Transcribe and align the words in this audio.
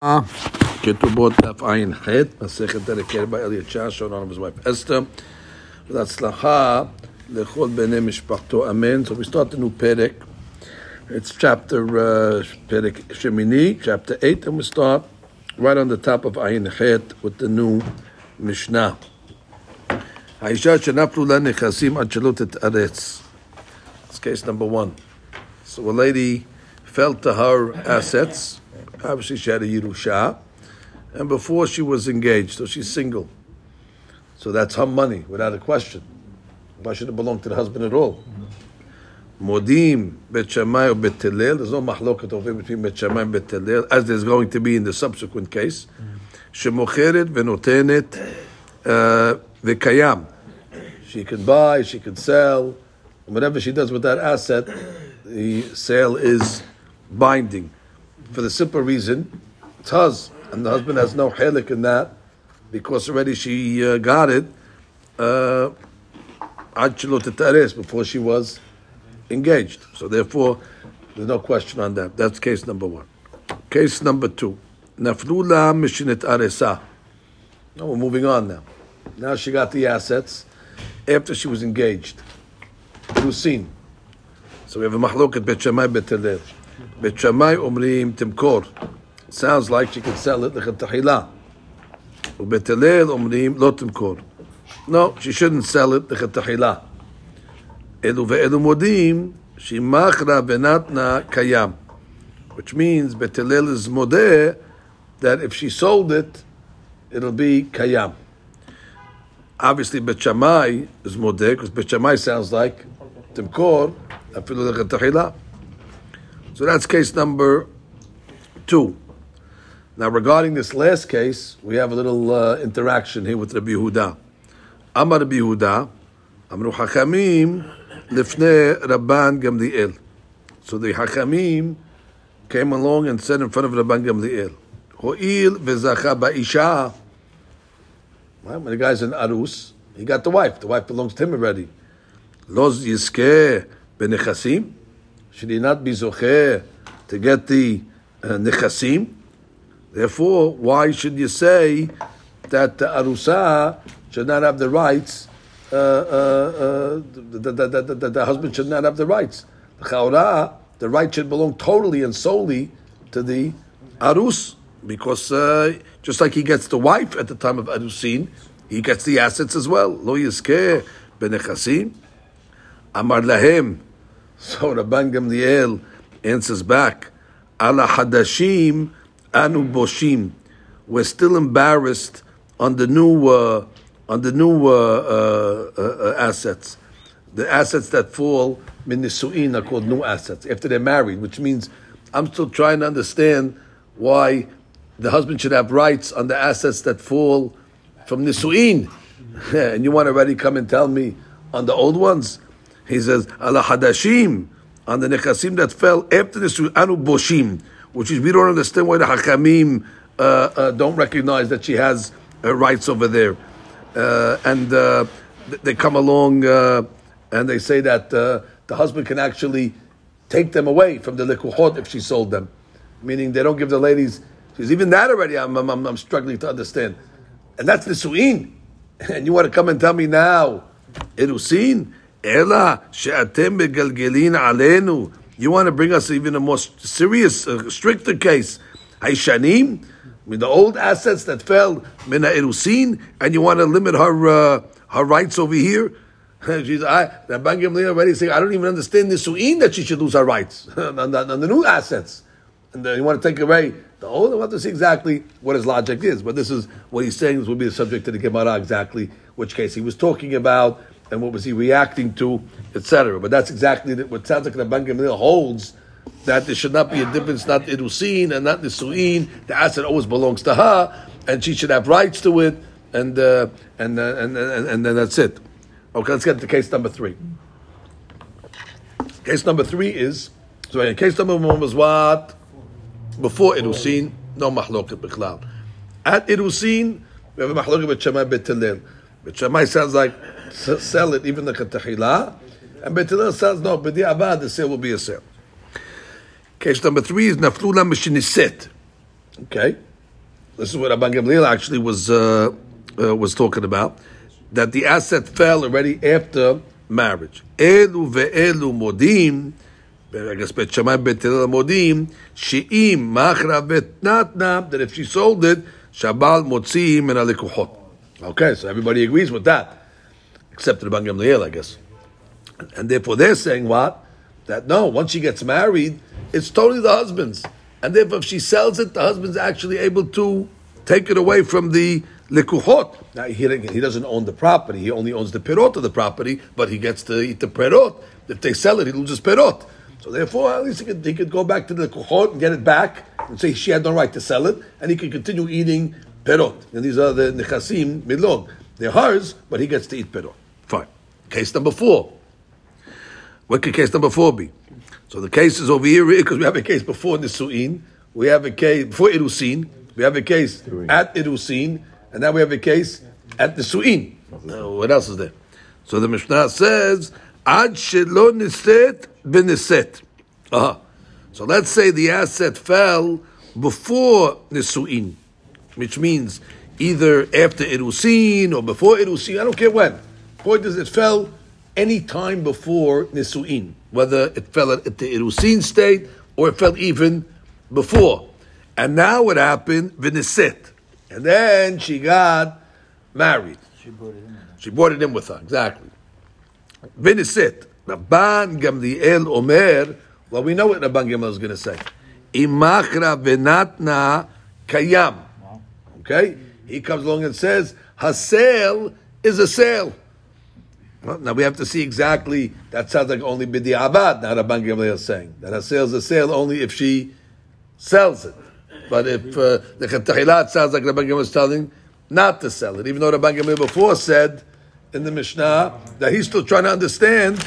Ketubot 0.00 1.32
Daf 1.42 1.58
Ayin 1.58 1.92
Het, 1.92 2.38
Masechet 2.38 2.86
dedicated 2.86 3.28
by 3.28 3.40
Eliyahu 3.40 3.90
shown 3.90 4.12
on 4.12 4.28
his 4.28 4.38
wife 4.38 4.54
Esther. 4.64 5.04
L'Atzlacha 5.88 6.88
Lechol 7.28 7.74
Bnei 7.74 7.98
Mishpachto 8.00 8.68
Amen. 8.70 9.04
So 9.04 9.14
we 9.14 9.24
start 9.24 9.50
the 9.50 9.56
new 9.56 9.70
Perek. 9.70 10.14
It's 11.08 11.34
chapter 11.34 11.82
uh, 11.98 12.44
Perek 12.68 13.08
Shemini, 13.08 13.82
chapter 13.82 14.16
8, 14.22 14.46
and 14.46 14.58
we 14.58 14.62
start 14.62 15.02
right 15.56 15.76
on 15.76 15.88
the 15.88 15.96
top 15.96 16.24
of 16.24 16.34
Ayin 16.34 16.72
Het 16.74 17.20
with 17.24 17.38
the 17.38 17.48
new 17.48 17.82
Mishnah. 18.38 18.96
האישה 20.40 20.78
שנפלו 20.78 21.24
לה 21.24 21.38
נכסים 21.38 21.96
עד 21.96 22.12
שלא 22.12 22.32
תתארץ. 22.32 23.22
It's 24.08 24.20
case 24.20 24.46
number 24.46 24.64
one. 24.64 24.94
So 25.64 25.90
a 25.90 25.90
lady 25.90 26.46
fell 26.84 27.14
to 27.14 27.34
her 27.34 27.74
assets. 27.84 28.60
Obviously, 29.04 29.36
she 29.36 29.50
had 29.50 29.62
a 29.62 29.66
Yerusha. 29.66 30.38
And 31.14 31.28
before 31.28 31.66
she 31.66 31.82
was 31.82 32.08
engaged, 32.08 32.52
so 32.58 32.66
she's 32.66 32.90
single. 32.90 33.28
So 34.36 34.52
that's 34.52 34.74
her 34.76 34.86
money, 34.86 35.24
without 35.28 35.54
a 35.54 35.58
question. 35.58 36.02
Why 36.82 36.92
should 36.92 37.08
it 37.08 37.16
belong 37.16 37.40
to 37.40 37.48
the 37.48 37.54
husband 37.54 37.84
at 37.84 37.92
all? 37.92 38.22
Modim, 39.42 40.16
Bet 40.30 40.50
Shammai, 40.50 40.88
or 40.88 40.94
Bet. 40.94 41.18
There's 41.18 41.72
no 41.72 41.80
mahlokat 41.80 42.32
over 42.32 42.52
between 42.52 42.82
Bet 42.82 42.98
Shammai 42.98 43.22
and 43.22 43.32
Bet 43.32 43.52
as 43.90 44.04
there's 44.04 44.24
going 44.24 44.50
to 44.50 44.60
be 44.60 44.76
in 44.76 44.84
the 44.84 44.92
subsequent 44.92 45.50
case. 45.50 45.86
Shemocheret 46.52 47.26
venotenet 47.26 48.16
uh, 48.84 49.38
v'kayam. 49.62 50.26
She 51.06 51.24
can 51.24 51.44
buy, 51.44 51.82
she 51.82 52.00
can 52.00 52.16
sell. 52.16 52.76
Whatever 53.26 53.60
she 53.60 53.72
does 53.72 53.90
with 53.92 54.02
that 54.02 54.18
asset, 54.18 54.68
the 55.24 55.62
sale 55.74 56.16
is 56.16 56.62
binding. 57.10 57.70
For 58.32 58.42
the 58.42 58.50
simple 58.50 58.80
reason, 58.80 59.40
hers, 59.90 60.30
and 60.52 60.64
the 60.64 60.70
husband 60.70 60.98
has 60.98 61.14
no 61.14 61.30
helik 61.30 61.70
in 61.70 61.82
that 61.82 62.12
because 62.70 63.08
already 63.08 63.34
she 63.34 63.84
uh, 63.84 63.98
got 63.98 64.30
it 64.30 64.44
uh, 65.18 65.70
before 67.74 68.04
she 68.04 68.18
was 68.18 68.60
engaged. 69.30 69.84
So 69.94 70.08
therefore, 70.08 70.58
there's 71.16 71.28
no 71.28 71.38
question 71.38 71.80
on 71.80 71.94
that. 71.94 72.16
That's 72.16 72.38
case 72.38 72.66
number 72.66 72.86
one. 72.86 73.06
Case 73.70 74.02
number 74.02 74.28
two. 74.28 74.58
Naflula 74.98 75.74
mishinit 75.74 76.20
aresa. 76.20 76.80
Now 77.76 77.86
we're 77.86 77.96
moving 77.96 78.26
on 78.26 78.48
now. 78.48 78.62
Now 79.16 79.36
she 79.36 79.52
got 79.52 79.72
the 79.72 79.86
assets 79.86 80.44
after 81.06 81.34
she 81.34 81.48
was 81.48 81.62
engaged. 81.62 82.22
Rusin. 83.08 83.66
So 84.66 84.80
we 84.80 84.84
have 84.84 84.94
a 84.94 84.98
mahloket 84.98 85.44
bet 85.44 85.62
Shammai 85.62 85.86
bet. 85.86 86.10
Bet 87.01 87.19
Shammai 87.19 87.55
omrim 87.55 88.13
timkor. 88.13 88.65
Sounds 89.29 89.69
like 89.69 89.91
she 89.93 90.01
could 90.01 90.17
sell 90.17 90.43
it 90.43 90.53
lechatahila. 90.53 91.25
ובית 92.39 92.69
הלל 92.69 93.09
אומרים 93.09 93.55
לא 93.57 93.73
תמכור. 93.77 94.15
No, 94.87 95.13
she 95.19 95.31
shouldn't 95.31 95.65
sell 95.65 95.93
it 95.93 96.11
לכתחילה. 96.13 96.73
אלו 98.05 98.27
ואלו 98.27 98.59
מודים 98.59 99.31
שהיא 99.57 99.81
מכרה 99.81 100.39
ונתנה 100.47 101.19
קיים. 101.29 101.69
Which 102.57 102.73
means 102.73 103.15
בית 103.17 103.39
הלל 103.39 103.75
is 103.75 103.89
מודה 103.89 104.51
that 105.21 105.41
if 105.41 105.53
she 105.53 105.69
sold 105.69 106.11
it, 106.11 106.43
it'll 107.11 107.31
be 107.31 107.77
קיים. 107.77 108.09
Obviously 109.59 109.99
בית 110.05 110.21
שמאי 110.21 110.85
is 111.05 111.17
מודה, 111.17 111.53
because 111.53 111.69
בית 111.73 111.89
שמאי 111.89 112.15
sounds 112.15 112.51
like 112.51 112.85
תמכור, 113.33 113.87
אפילו 114.37 114.71
לכתחילה. 114.71 115.29
So 116.58 116.66
that's 116.66 116.86
case 116.86 117.14
number 117.14 117.68
two. 118.66 118.96
Now, 119.96 120.08
regarding 120.08 120.54
this 120.54 120.74
last 120.74 121.08
case, 121.08 121.56
we 121.62 121.76
have 121.76 121.92
a 121.92 121.94
little 121.94 122.34
uh, 122.34 122.56
interaction 122.56 123.24
here 123.24 123.36
with 123.36 123.54
Rabbi 123.54 123.70
Yehuda. 123.70 124.16
Amar 124.96 125.20
Rabbi 125.20 125.36
Yehuda, 125.36 125.88
Amru 126.50 126.72
Hachamim 126.72 127.62
lifnei 128.08 128.74
Rabban 128.80 129.40
Gamliel. 129.40 129.96
So 130.64 130.78
the 130.78 130.94
Hachamim 130.94 131.76
came 132.48 132.72
along 132.72 133.06
and 133.06 133.20
said 133.20 133.40
in 133.40 133.50
front 133.50 133.66
of 133.66 133.70
Rabban 133.74 134.04
Gamliel, 134.04 134.52
Ho'il 134.96 135.60
v'zacha 135.60 136.18
ba'isha. 136.18 136.92
When 138.42 138.64
the 138.64 138.76
guy's 138.76 139.00
in 139.00 139.12
Arus, 139.12 139.74
he 139.96 140.04
got 140.04 140.24
the 140.24 140.30
wife. 140.30 140.58
The 140.58 140.66
wife 140.66 140.88
belongs 140.88 141.14
to 141.14 141.22
him 141.22 141.34
already. 141.34 141.68
Loz 142.48 142.84
yizkeh 142.84 143.64
benechasim. 143.96 144.72
Should 145.38 145.50
he 145.50 145.60
not 145.60 145.84
be 145.84 145.92
zocher 145.92 146.64
to 147.06 147.18
get 147.20 147.46
the 147.46 147.80
uh? 148.24 148.38
Therefore, 149.92 150.52
why 150.56 150.90
should 150.90 151.16
you 151.16 151.28
say 151.28 151.88
that 152.48 152.78
the 152.78 152.86
arusa 152.86 153.78
should 154.10 154.26
not 154.26 154.42
have 154.42 154.58
the 154.58 154.68
rights? 154.68 155.28
Uh, 155.72 155.76
uh, 155.76 155.78
uh, 155.78 157.02
the, 157.14 157.52
the, 157.52 157.94
the, 157.94 158.10
the, 158.10 158.24
husband 158.24 158.56
should 158.56 158.66
not 158.66 158.82
have 158.82 158.96
the 158.96 159.06
rights. 159.06 159.46
The 159.78 159.84
chaura, 159.84 160.54
the 160.80 160.88
right 160.88 161.14
should 161.14 161.28
belong 161.28 161.54
totally 161.54 162.02
and 162.02 162.16
solely 162.16 162.72
to 163.12 163.22
the 163.22 163.52
arus, 164.00 164.56
because 164.84 165.30
uh, 165.30 165.78
just 166.02 166.20
like 166.20 166.34
he 166.34 166.42
gets 166.42 166.66
the 166.66 166.78
wife 166.78 167.14
at 167.14 167.28
the 167.28 167.36
time 167.36 167.60
of 167.60 167.66
arusin, 167.66 168.26
he 168.68 168.80
gets 168.82 169.04
the 169.04 169.20
assets 169.20 169.54
as 169.54 169.68
well. 169.68 169.88
Lo 169.88 170.16
yizkeh 170.16 170.84
benechasim. 171.20 171.92
Amar 172.92 173.20
lahem. 173.20 173.78
So 174.38 174.74
Rabban 174.74 175.12
Gamliel 175.12 175.80
answers 176.22 176.62
back. 176.62 177.10
Ala 177.60 177.86
hadashim 177.86 178.90
anu 179.34 179.64
boshim. 179.64 180.30
We're 180.86 181.04
still 181.04 181.36
embarrassed 181.36 182.22
on 182.60 182.76
the 182.76 182.86
new 182.86 183.28
uh, 183.28 183.66
on 184.08 184.22
the 184.22 184.32
new 184.32 184.68
uh, 184.68 185.72
uh, 185.76 185.82
uh 185.82 186.14
assets, 186.18 186.76
the 187.34 187.50
assets 187.52 187.90
that 187.90 188.12
fall 188.12 188.60
min 188.86 189.02
nisuin 189.02 189.54
are 189.54 189.62
called 189.68 189.86
new 189.86 190.02
assets 190.02 190.46
after 190.46 190.68
they're 190.68 190.78
married, 190.78 191.20
which 191.20 191.38
means 191.38 191.68
I'm 192.14 192.32
still 192.32 192.48
trying 192.48 192.80
to 192.80 192.86
understand 192.86 193.58
why 193.96 194.46
the 194.98 195.10
husband 195.10 195.40
should 195.40 195.52
have 195.52 195.70
rights 195.72 196.10
on 196.12 196.28
the 196.28 196.36
assets 196.36 196.82
that 196.82 197.00
fall 197.00 197.54
from 198.06 198.24
nisuin, 198.24 198.90
and 199.52 199.84
you 199.84 199.90
want 199.90 200.06
to 200.06 200.12
already 200.12 200.34
come 200.34 200.56
and 200.56 200.68
tell 200.68 200.88
me 200.88 201.16
on 201.52 201.66
the 201.66 201.74
old 201.74 201.96
ones. 201.96 202.38
He 202.88 203.00
says 203.00 203.28
ala 203.40 203.62
hadashim 203.62 204.48
on 204.86 205.00
the 205.00 205.08
nechasim 205.08 205.56
that 205.56 205.72
fell 205.72 206.02
after 206.12 206.38
the 206.38 206.72
anu 206.74 206.96
boshim 206.96 207.60
which 207.92 208.10
is 208.10 208.20
we 208.20 208.32
don't 208.32 208.48
understand 208.48 208.86
why 208.86 208.98
the 208.98 209.04
Hakamim 209.04 209.84
uh, 210.18 210.22
uh, 210.22 210.70
don't 210.72 210.96
recognize 210.96 211.48
that 211.48 211.64
she 211.64 211.72
has 211.72 212.12
uh, 212.44 212.54
rights 212.54 212.88
over 212.88 213.08
there, 213.08 213.36
uh, 213.96 214.38
and 214.44 214.72
uh, 214.72 215.04
they 215.62 215.74
come 215.74 215.96
along 215.96 216.44
and 216.44 217.48
they 217.48 217.58
say 217.58 217.80
that 217.80 218.10
the 218.10 218.44
husband 218.70 219.06
can 219.06 219.18
actually 219.18 219.72
take 220.28 220.52
them 220.52 220.66
away 220.66 220.98
from 220.98 221.16
the 221.16 221.24
likuhot 221.24 221.78
if 221.78 221.88
she 221.88 222.00
sold 222.00 222.30
them, 222.30 222.48
meaning 223.02 223.32
they 223.32 223.42
don't 223.42 223.56
give 223.56 223.70
the 223.70 223.78
ladies. 223.78 224.20
Because 224.50 224.70
even 224.72 224.90
that 224.90 225.10
already, 225.10 225.38
I'm, 225.38 225.56
I'm, 225.56 225.86
I'm 225.86 225.96
struggling 225.96 226.38
to 226.38 226.48
understand, 226.48 226.96
and 227.58 227.66
that's 227.66 227.86
the 227.86 227.94
suin, 227.94 228.60
and 229.00 229.24
you 229.26 229.32
want 229.32 229.46
to 229.46 229.50
come 229.50 229.68
and 229.68 229.80
tell 229.80 229.94
me 229.94 230.06
now, 230.06 230.64
irusin. 231.16 231.92
Ela 232.28 232.82
she'atem 232.90 233.58
begalgelin 233.58 234.36
alenu 234.38 235.12
you 235.38 235.52
want 235.52 235.66
to 235.66 235.72
bring 235.72 235.92
us 235.92 236.10
even 236.10 236.34
a 236.34 236.40
more 236.40 236.58
serious, 236.58 237.46
uh, 237.46 237.70
stricter 237.70 238.16
case. 238.16 238.58
Haishanim, 239.00 239.86
with 240.26 240.40
the 240.40 240.48
old 240.48 240.76
assets 240.76 241.24
that 241.24 241.40
fell, 241.42 241.84
Mina 242.08 242.26
Erusin, 242.28 243.00
and 243.20 243.32
you 243.32 243.40
want 243.40 243.60
to 243.60 243.64
limit 243.64 243.94
her 243.94 244.28
uh, 244.28 244.62
her 244.88 245.04
rights 245.04 245.38
over 245.38 245.54
here? 245.54 245.94
She's, 246.44 246.82
I, 246.82 247.06
Rabban 247.28 247.60
Gamliel 247.60 247.88
already 247.88 248.14
saying, 248.14 248.32
I 248.32 248.40
don't 248.40 248.52
even 248.52 248.66
understand 248.66 249.12
the 249.12 249.18
su'in 249.18 249.60
that 249.60 249.74
she 249.74 249.84
should 249.84 250.00
lose 250.00 250.14
her 250.14 250.24
rights 250.24 250.68
on, 250.76 250.96
the, 251.12 251.30
on 251.30 251.40
the 251.40 251.46
new 251.46 251.64
assets. 251.64 252.22
And 252.72 252.84
then 252.84 252.96
you 252.96 253.04
want 253.04 253.22
to 253.22 253.28
take 253.28 253.40
away 253.40 253.74
the 254.00 254.06
old, 254.06 254.32
I 254.32 254.36
want 254.36 254.50
to 254.52 254.60
see 254.60 254.68
exactly 254.68 255.24
what 255.40 255.56
his 255.56 255.66
logic 255.66 256.04
is. 256.04 256.22
But 256.22 256.36
this 256.36 256.50
is 256.50 256.66
what 256.90 257.04
he's 257.04 257.16
saying, 257.16 257.38
this 257.38 257.48
will 257.48 257.56
be 257.56 257.64
the 257.64 257.72
subject 257.72 258.04
to 258.06 258.12
the 258.12 258.18
Gemara, 258.18 258.56
exactly 258.56 259.10
which 259.36 259.54
case 259.54 259.74
he 259.74 259.80
was 259.80 259.96
talking 259.96 260.34
about 260.34 260.80
and 261.10 261.22
what 261.22 261.32
was 261.32 261.44
he 261.44 261.52
reacting 261.52 262.14
to, 262.14 262.42
etc. 262.74 263.18
But 263.20 263.30
that's 263.30 263.50
exactly 263.50 263.94
what 264.04 264.26
sounds 264.26 264.44
like 264.44 264.54
the 264.54 264.64
Gamliel 264.64 265.16
holds 265.16 265.74
that 266.24 266.46
there 266.46 266.54
should 266.54 266.72
not 266.72 266.90
be 266.90 267.00
a 267.00 267.12
difference, 267.12 267.46
not 267.46 267.62
irusin 267.62 268.34
and 268.34 268.44
not 268.44 268.62
nisuin. 268.62 269.28
The 269.46 269.56
asset 269.56 269.84
always 269.84 270.06
belongs 270.06 270.42
to 270.42 270.54
her, 270.54 271.08
and 271.26 271.42
she 271.42 271.54
should 271.54 271.70
have 271.70 271.88
rights 271.88 272.20
to 272.22 272.40
it, 272.40 272.56
and 272.92 273.18
uh, 273.18 273.48
and, 273.78 273.98
uh, 273.98 274.16
and, 274.16 274.36
and 274.36 274.68
and 274.68 274.86
then 274.86 274.96
that's 274.96 275.18
it. 275.18 275.38
Okay, 275.94 276.12
let's 276.12 276.24
get 276.24 276.40
to 276.40 276.46
case 276.46 276.70
number 276.70 276.88
three. 276.88 277.16
Case 279.24 279.44
number 279.44 279.64
three 279.64 279.90
is 279.90 280.30
so. 280.70 280.94
Case 280.94 281.18
number 281.18 281.36
one 281.36 281.60
was 281.60 281.74
what 281.74 282.34
before 283.20 283.54
irusin, 283.54 284.12
no 284.36 284.50
mahloket 284.50 284.96
bichlal. 285.00 285.42
At 286.04 286.28
irusin, 286.28 287.00
we 287.36 287.42
have 287.42 287.56
a 287.56 287.62
mahloket 287.62 287.88
with 287.88 288.00
Shammai 288.00 288.24
bet 288.24 289.68
sounds 289.68 289.94
like 289.94 290.14
sell 290.58 291.14
it 291.14 291.24
even 291.24 291.44
the 291.44 291.52
katahila, 291.52 292.34
and 292.82 292.94
Bet 292.94 293.08
Hillel 293.08 293.32
says 293.32 293.60
no, 293.60 293.76
but 293.76 293.94
the 293.94 294.48
sale 294.48 294.68
will 294.68 294.78
be 294.78 294.92
a 294.92 294.98
sale. 294.98 295.22
Case 296.58 296.82
number 296.82 297.00
three 297.00 297.28
is 297.28 297.36
naflula 297.36 297.84
mishiniset. 297.88 298.68
Okay, 299.44 299.76
this 300.56 300.70
is 300.70 300.76
what 300.76 300.90
Rabban 300.90 301.14
Gamliel 301.14 301.46
actually 301.46 301.78
was 301.78 302.10
uh, 302.10 302.50
uh, 303.00 303.14
was 303.14 303.34
talking 303.34 303.62
about, 303.62 303.98
that 304.52 304.72
the 304.72 304.86
asset 304.86 305.28
fell 305.28 305.62
already 305.62 306.00
after 306.02 306.60
marriage. 306.88 307.44
Elu 307.56 308.12
ve'elu 308.12 308.72
modim, 308.72 309.52
I 310.12 310.34
guess 310.34 310.50
Bet 310.50 310.72
Shammai 310.72 310.96
Bet 310.96 311.18
modim, 311.18 312.12
she'im 312.34 313.14
machra 313.14 313.62
vetnatna, 313.66 314.68
that 314.70 314.80
if 314.80 314.94
she 314.94 315.04
sold 315.04 315.44
it, 315.44 315.60
shabal 315.92 316.44
motzi 316.44 317.00
min 317.02 317.16
alikuchot. 317.16 317.76
Okay, 318.20 318.56
so 318.56 318.66
everybody 318.68 319.04
agrees 319.04 319.30
with 319.30 319.44
that, 319.44 319.77
except 320.58 320.80
the 320.80 320.90
Gamliel, 320.90 321.46
I 321.46 321.50
guess. 321.50 321.78
And 322.74 322.88
therefore 322.88 323.14
they're 323.14 323.36
saying 323.36 323.68
what? 323.68 324.04
That 324.46 324.66
no, 324.66 324.86
once 324.86 325.12
she 325.12 325.20
gets 325.20 325.44
married, 325.44 326.00
it's 326.32 326.50
totally 326.50 326.80
the 326.80 326.90
husband's. 326.90 327.44
And 327.80 327.94
therefore 327.94 328.18
if 328.18 328.24
she 328.24 328.40
sells 328.40 328.80
it, 328.80 328.92
the 328.92 329.00
husband's 329.00 329.36
actually 329.36 329.78
able 329.78 330.06
to 330.06 330.48
take 330.84 331.10
it 331.10 331.16
away 331.16 331.42
from 331.42 331.70
the 331.70 332.02
likuchot. 332.28 332.96
Now 333.14 333.24
he, 333.24 333.34
he 333.68 333.78
doesn't 333.78 334.04
own 334.04 334.24
the 334.24 334.32
property; 334.32 334.80
he 334.80 334.90
only 334.90 335.12
owns 335.12 335.30
the 335.30 335.38
perot 335.38 335.76
of 335.76 335.84
the 335.84 335.90
property, 335.90 336.40
but 336.56 336.68
he 336.70 336.78
gets 336.78 337.04
to 337.04 337.20
eat 337.20 337.38
the 337.38 337.46
perot. 337.46 337.94
If 338.26 338.40
they 338.40 338.52
sell 338.52 338.80
it, 338.80 338.88
he 338.88 338.92
loses 338.92 339.20
perot. 339.20 339.64
So 340.00 340.10
therefore, 340.10 340.52
at 340.54 340.64
least 340.64 340.80
he 340.80 340.86
could, 340.86 341.04
he 341.04 341.14
could 341.14 341.30
go 341.30 341.44
back 341.44 341.68
to 341.68 341.74
the 341.74 341.86
likuchot 341.86 342.32
and 342.32 342.40
get 342.40 342.50
it 342.50 342.64
back 342.64 343.04
and 343.28 343.38
say 343.38 343.52
she 343.54 343.70
had 343.70 343.84
no 343.84 343.92
right 343.92 344.12
to 344.12 344.20
sell 344.20 344.48
it, 344.48 344.58
and 344.80 344.90
he 344.90 344.96
could 344.96 345.12
continue 345.12 345.48
eating 345.48 345.94
perot. 346.24 346.56
And 346.72 346.84
these 346.84 346.98
are 346.98 347.12
the 347.12 347.30
nechasim 347.30 348.02
midlog. 348.02 348.48
They're 348.78 348.92
hers, 348.92 349.34
but 349.50 349.60
he 349.60 349.66
gets 349.66 349.86
to 349.88 349.96
eat 349.96 350.10
perot. 350.10 350.34
Case 351.30 351.54
number 351.54 351.70
four. 351.70 352.12
What 353.46 353.62
could 353.62 353.74
case 353.74 353.92
number 353.92 354.10
four 354.10 354.32
be? 354.32 354.50
So 355.08 355.20
the 355.20 355.30
case 355.30 355.58
is 355.58 355.70
over 355.70 355.86
here 355.86 356.04
because 356.06 356.38
we 356.38 356.44
have 356.44 356.56
a 356.56 356.62
case 356.62 356.82
before 356.82 357.16
Nisuin, 357.16 357.80
we 358.14 358.26
have 358.28 358.44
a 358.44 358.50
case 358.50 358.84
before 358.84 359.08
Irusin, 359.08 359.68
we 359.96 360.04
have 360.04 360.16
a 360.16 360.22
case 360.22 360.62
at 360.88 361.14
Irusin, 361.14 361.82
and 362.12 362.20
now 362.20 362.30
we 362.30 362.40
have 362.40 362.52
a 362.52 362.58
case 362.58 363.02
at 363.38 363.56
the 363.56 363.62
Su'in. 363.62 364.16
Uh, 364.32 364.68
what 364.70 364.90
else 364.90 365.08
is 365.08 365.16
there? 365.16 365.32
So 365.84 366.00
the 366.00 366.08
Mishnah 366.08 366.50
says, 366.50 367.12
Ad 367.46 367.72
shelo 367.72 368.32
niset 368.32 369.06
b'niset. 369.26 370.02
Uh-huh. 370.52 370.78
So 371.32 371.44
let's 371.44 371.70
say 371.70 371.90
the 371.90 372.10
asset 372.10 372.58
fell 372.58 373.20
before 373.58 374.38
Nisu'in, 374.50 375.14
which 375.74 375.98
means 375.98 376.40
either 376.78 377.22
after 377.34 377.64
Irusin 377.64 378.54
or 378.54 378.62
before 378.62 378.96
Irusin, 378.96 379.40
I 379.40 379.44
don't 379.44 379.56
care 379.56 379.70
when. 379.70 379.98
Point 380.38 380.64
is, 380.64 380.76
it 380.76 380.88
fell 380.88 381.28
any 381.76 382.00
time 382.00 382.42
before 382.42 383.04
Nisu'in, 383.06 383.74
whether 383.90 384.26
it 384.34 384.48
fell 384.48 384.72
at 384.72 384.84
the 384.84 385.14
Irusin 385.14 385.62
state 385.62 386.08
or 386.36 386.48
it 386.48 386.58
fell 386.58 386.76
even 386.76 387.24
before. 387.72 388.28
And 388.76 388.94
now 388.94 389.22
what 389.24 389.36
happened? 389.36 389.92
Vinisit. 389.92 390.72
And 391.10 391.24
then 391.24 391.78
she 391.78 391.98
got 391.98 392.60
married. 393.14 393.58
She 393.82 393.90
brought 393.90 394.14
it 394.14 394.24
in. 394.24 394.36
She 394.58 394.70
brought 394.70 394.92
it 394.92 395.02
in 395.02 395.12
with 395.12 395.28
her, 395.28 395.38
exactly. 395.42 395.90
Vinisit. 397.00 397.66
Rabban 397.86 398.60
Gamliel 398.60 399.26
Omer, 399.26 399.96
well, 400.30 400.42
we 400.44 400.52
know 400.54 400.66
what 400.66 400.82
Rabban 400.82 401.08
Gamliel 401.08 401.30
is 401.30 401.38
going 401.38 401.50
to 401.50 401.56
say. 401.56 401.78
Imachra 402.34 403.16
venatna 403.22 404.28
kayam. 404.66 405.16
Okay? 406.00 406.36
He 406.66 406.80
comes 406.82 407.04
along 407.04 407.24
and 407.24 407.34
says, 407.34 407.74
Hasel 407.98 408.94
is 409.22 409.38
a 409.38 409.48
sale. 409.48 409.92
Well, 411.02 411.18
now 411.18 411.32
we 411.32 411.44
have 411.44 411.56
to 411.58 411.66
see 411.66 411.82
exactly, 411.82 412.52
that 412.70 412.90
sounds 412.90 413.08
like 413.08 413.20
only 413.20 413.46
bidi 413.46 413.72
abad, 413.72 414.22
now 414.22 414.34
Rabban 414.34 414.64
Gamliel 414.64 414.94
is 414.94 415.04
saying. 415.04 415.34
That 415.40 415.52
a 415.52 415.62
sale 415.62 415.84
is 415.84 415.92
a 415.92 416.02
sale 416.02 416.32
only 416.32 416.60
if 416.60 416.72
she 416.72 417.14
sells 417.76 418.24
it. 418.24 418.34
But 418.90 419.06
if 419.06 419.26
uh, 419.36 419.58
the 419.78 419.86
Chatahilat 419.86 420.50
sounds 420.50 420.72
like 420.72 420.82
Rabban 420.82 421.06
Gamliel 421.06 421.20
is 421.20 421.30
telling 421.30 421.70
not 422.10 422.40
to 422.40 422.50
sell 422.50 422.80
it, 422.80 422.86
even 422.86 423.00
though 423.00 423.12
Rabban 423.12 423.40
Gamliel 423.40 423.56
before 423.56 423.94
said 423.94 424.42
in 424.92 425.04
the 425.04 425.12
Mishnah 425.12 425.78
that 425.98 426.12
he's 426.12 426.26
still 426.26 426.44
trying 426.44 426.64
to 426.64 426.70
understand 426.70 427.42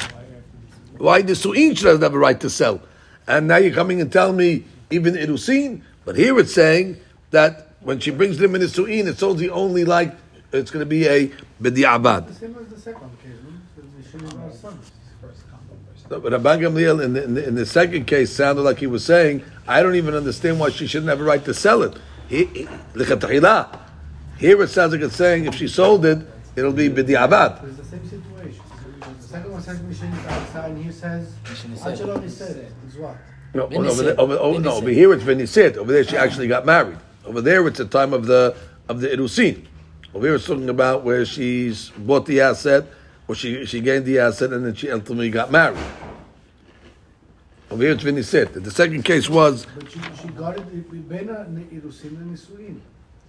why 0.96 1.20
the 1.20 1.34
Su'in 1.34 1.76
should 1.76 2.00
have 2.00 2.14
a 2.14 2.18
right 2.18 2.40
to 2.40 2.48
sell. 2.48 2.80
And 3.26 3.48
now 3.48 3.56
you're 3.56 3.74
coming 3.74 4.00
and 4.00 4.10
telling 4.10 4.36
me 4.36 4.64
even 4.90 5.14
Irusin, 5.14 5.82
but 6.04 6.16
here 6.16 6.38
it's 6.38 6.54
saying 6.54 6.98
that 7.30 7.74
when 7.80 7.98
she 7.98 8.10
brings 8.10 8.38
them 8.38 8.54
in 8.54 8.60
the 8.60 8.68
Su'in, 8.68 9.06
it's 9.08 9.22
only 9.22 9.50
only 9.50 9.84
like 9.84 10.14
it's 10.52 10.70
going 10.70 10.82
to 10.82 10.86
be 10.88 11.06
a 11.06 11.30
b'di'abad. 11.62 12.26
The 12.28 12.34
same 12.34 12.56
as 12.60 12.66
the 12.68 12.80
second 12.80 13.10
case, 13.22 13.32
no? 13.44 13.82
The 13.82 14.28
Shimon 14.28 14.52
son. 14.52 14.78
No, 16.10 16.20
But 16.20 16.32
Rabban 16.32 16.58
Gamliel 16.60 17.02
in 17.04 17.12
the, 17.14 17.24
in, 17.24 17.34
the, 17.34 17.48
in 17.48 17.54
the 17.54 17.64
second 17.66 18.06
case 18.06 18.30
sounded 18.32 18.62
like 18.62 18.78
he 18.78 18.86
was 18.86 19.04
saying, 19.04 19.42
I 19.66 19.82
don't 19.82 19.94
even 19.94 20.14
understand 20.14 20.58
why 20.60 20.70
she 20.70 20.86
shouldn't 20.86 21.08
have 21.08 21.20
a 21.20 21.24
right 21.24 21.44
to 21.44 21.54
sell 21.54 21.82
it. 21.82 21.96
He- 22.28 22.44
he- 22.46 22.68
Here 24.38 24.62
it 24.62 24.68
sounds 24.68 24.92
like 24.92 25.00
it's 25.02 25.16
saying 25.16 25.46
if 25.46 25.54
she 25.54 25.68
sold 25.68 26.04
it, 26.04 26.18
it'll 26.56 26.72
be 26.72 26.88
b'di'abad. 26.90 27.64
It's 27.64 27.76
the 27.78 27.84
same 27.84 28.04
situation. 28.08 28.60
The 29.20 29.22
second 29.38 29.52
one 29.52 29.62
says 29.62 29.78
Mishin 29.80 30.10
Arsa, 30.10 30.64
and 30.66 30.84
he 30.84 30.90
says, 30.92 31.32
Mishin 31.44 32.24
is. 32.24 32.40
It's 32.40 32.96
what? 32.96 33.16
No, 33.54 33.64
over 33.64 34.02
there, 34.02 34.20
over, 34.20 34.38
oh, 34.38 34.52
no, 34.58 34.70
Vinisit. 34.70 34.76
over 34.78 34.90
here 34.90 35.12
it's 35.12 35.22
Vinisit. 35.24 35.76
Over 35.76 35.92
there 35.92 36.04
she 36.04 36.16
actually 36.16 36.48
got 36.48 36.64
married. 36.66 36.98
Over 37.24 37.40
there 37.40 37.66
it's 37.68 37.78
the 37.78 37.84
time 37.86 38.12
of 38.12 38.26
the 38.26 38.56
of 38.88 39.00
the 39.00 39.08
Irusin. 39.08 39.66
Here 40.20 40.34
it's 40.34 40.46
talking 40.46 40.68
about 40.68 41.04
where 41.04 41.24
she's 41.24 41.90
bought 41.90 42.26
the 42.26 42.40
asset, 42.42 42.84
or 43.26 43.34
she, 43.34 43.64
she 43.66 43.80
gained 43.80 44.04
the 44.04 44.18
asset, 44.18 44.52
and 44.52 44.64
then 44.64 44.74
she 44.74 44.90
ultimately 44.90 45.30
got 45.30 45.50
married. 45.50 45.78
Over 47.70 47.82
here 47.82 47.92
it's 47.92 48.04
Vinisit. 48.04 48.62
The 48.62 48.70
second 48.70 49.04
case 49.04 49.30
was 49.30 49.66
But 49.74 49.90
she, 49.90 49.98
she 50.20 50.28
got 50.28 50.58
it 50.58 50.66
with 50.66 51.08
Bena 51.08 51.46
Irusin 51.48 52.18
and 52.20 52.36
Nisuin 52.36 52.80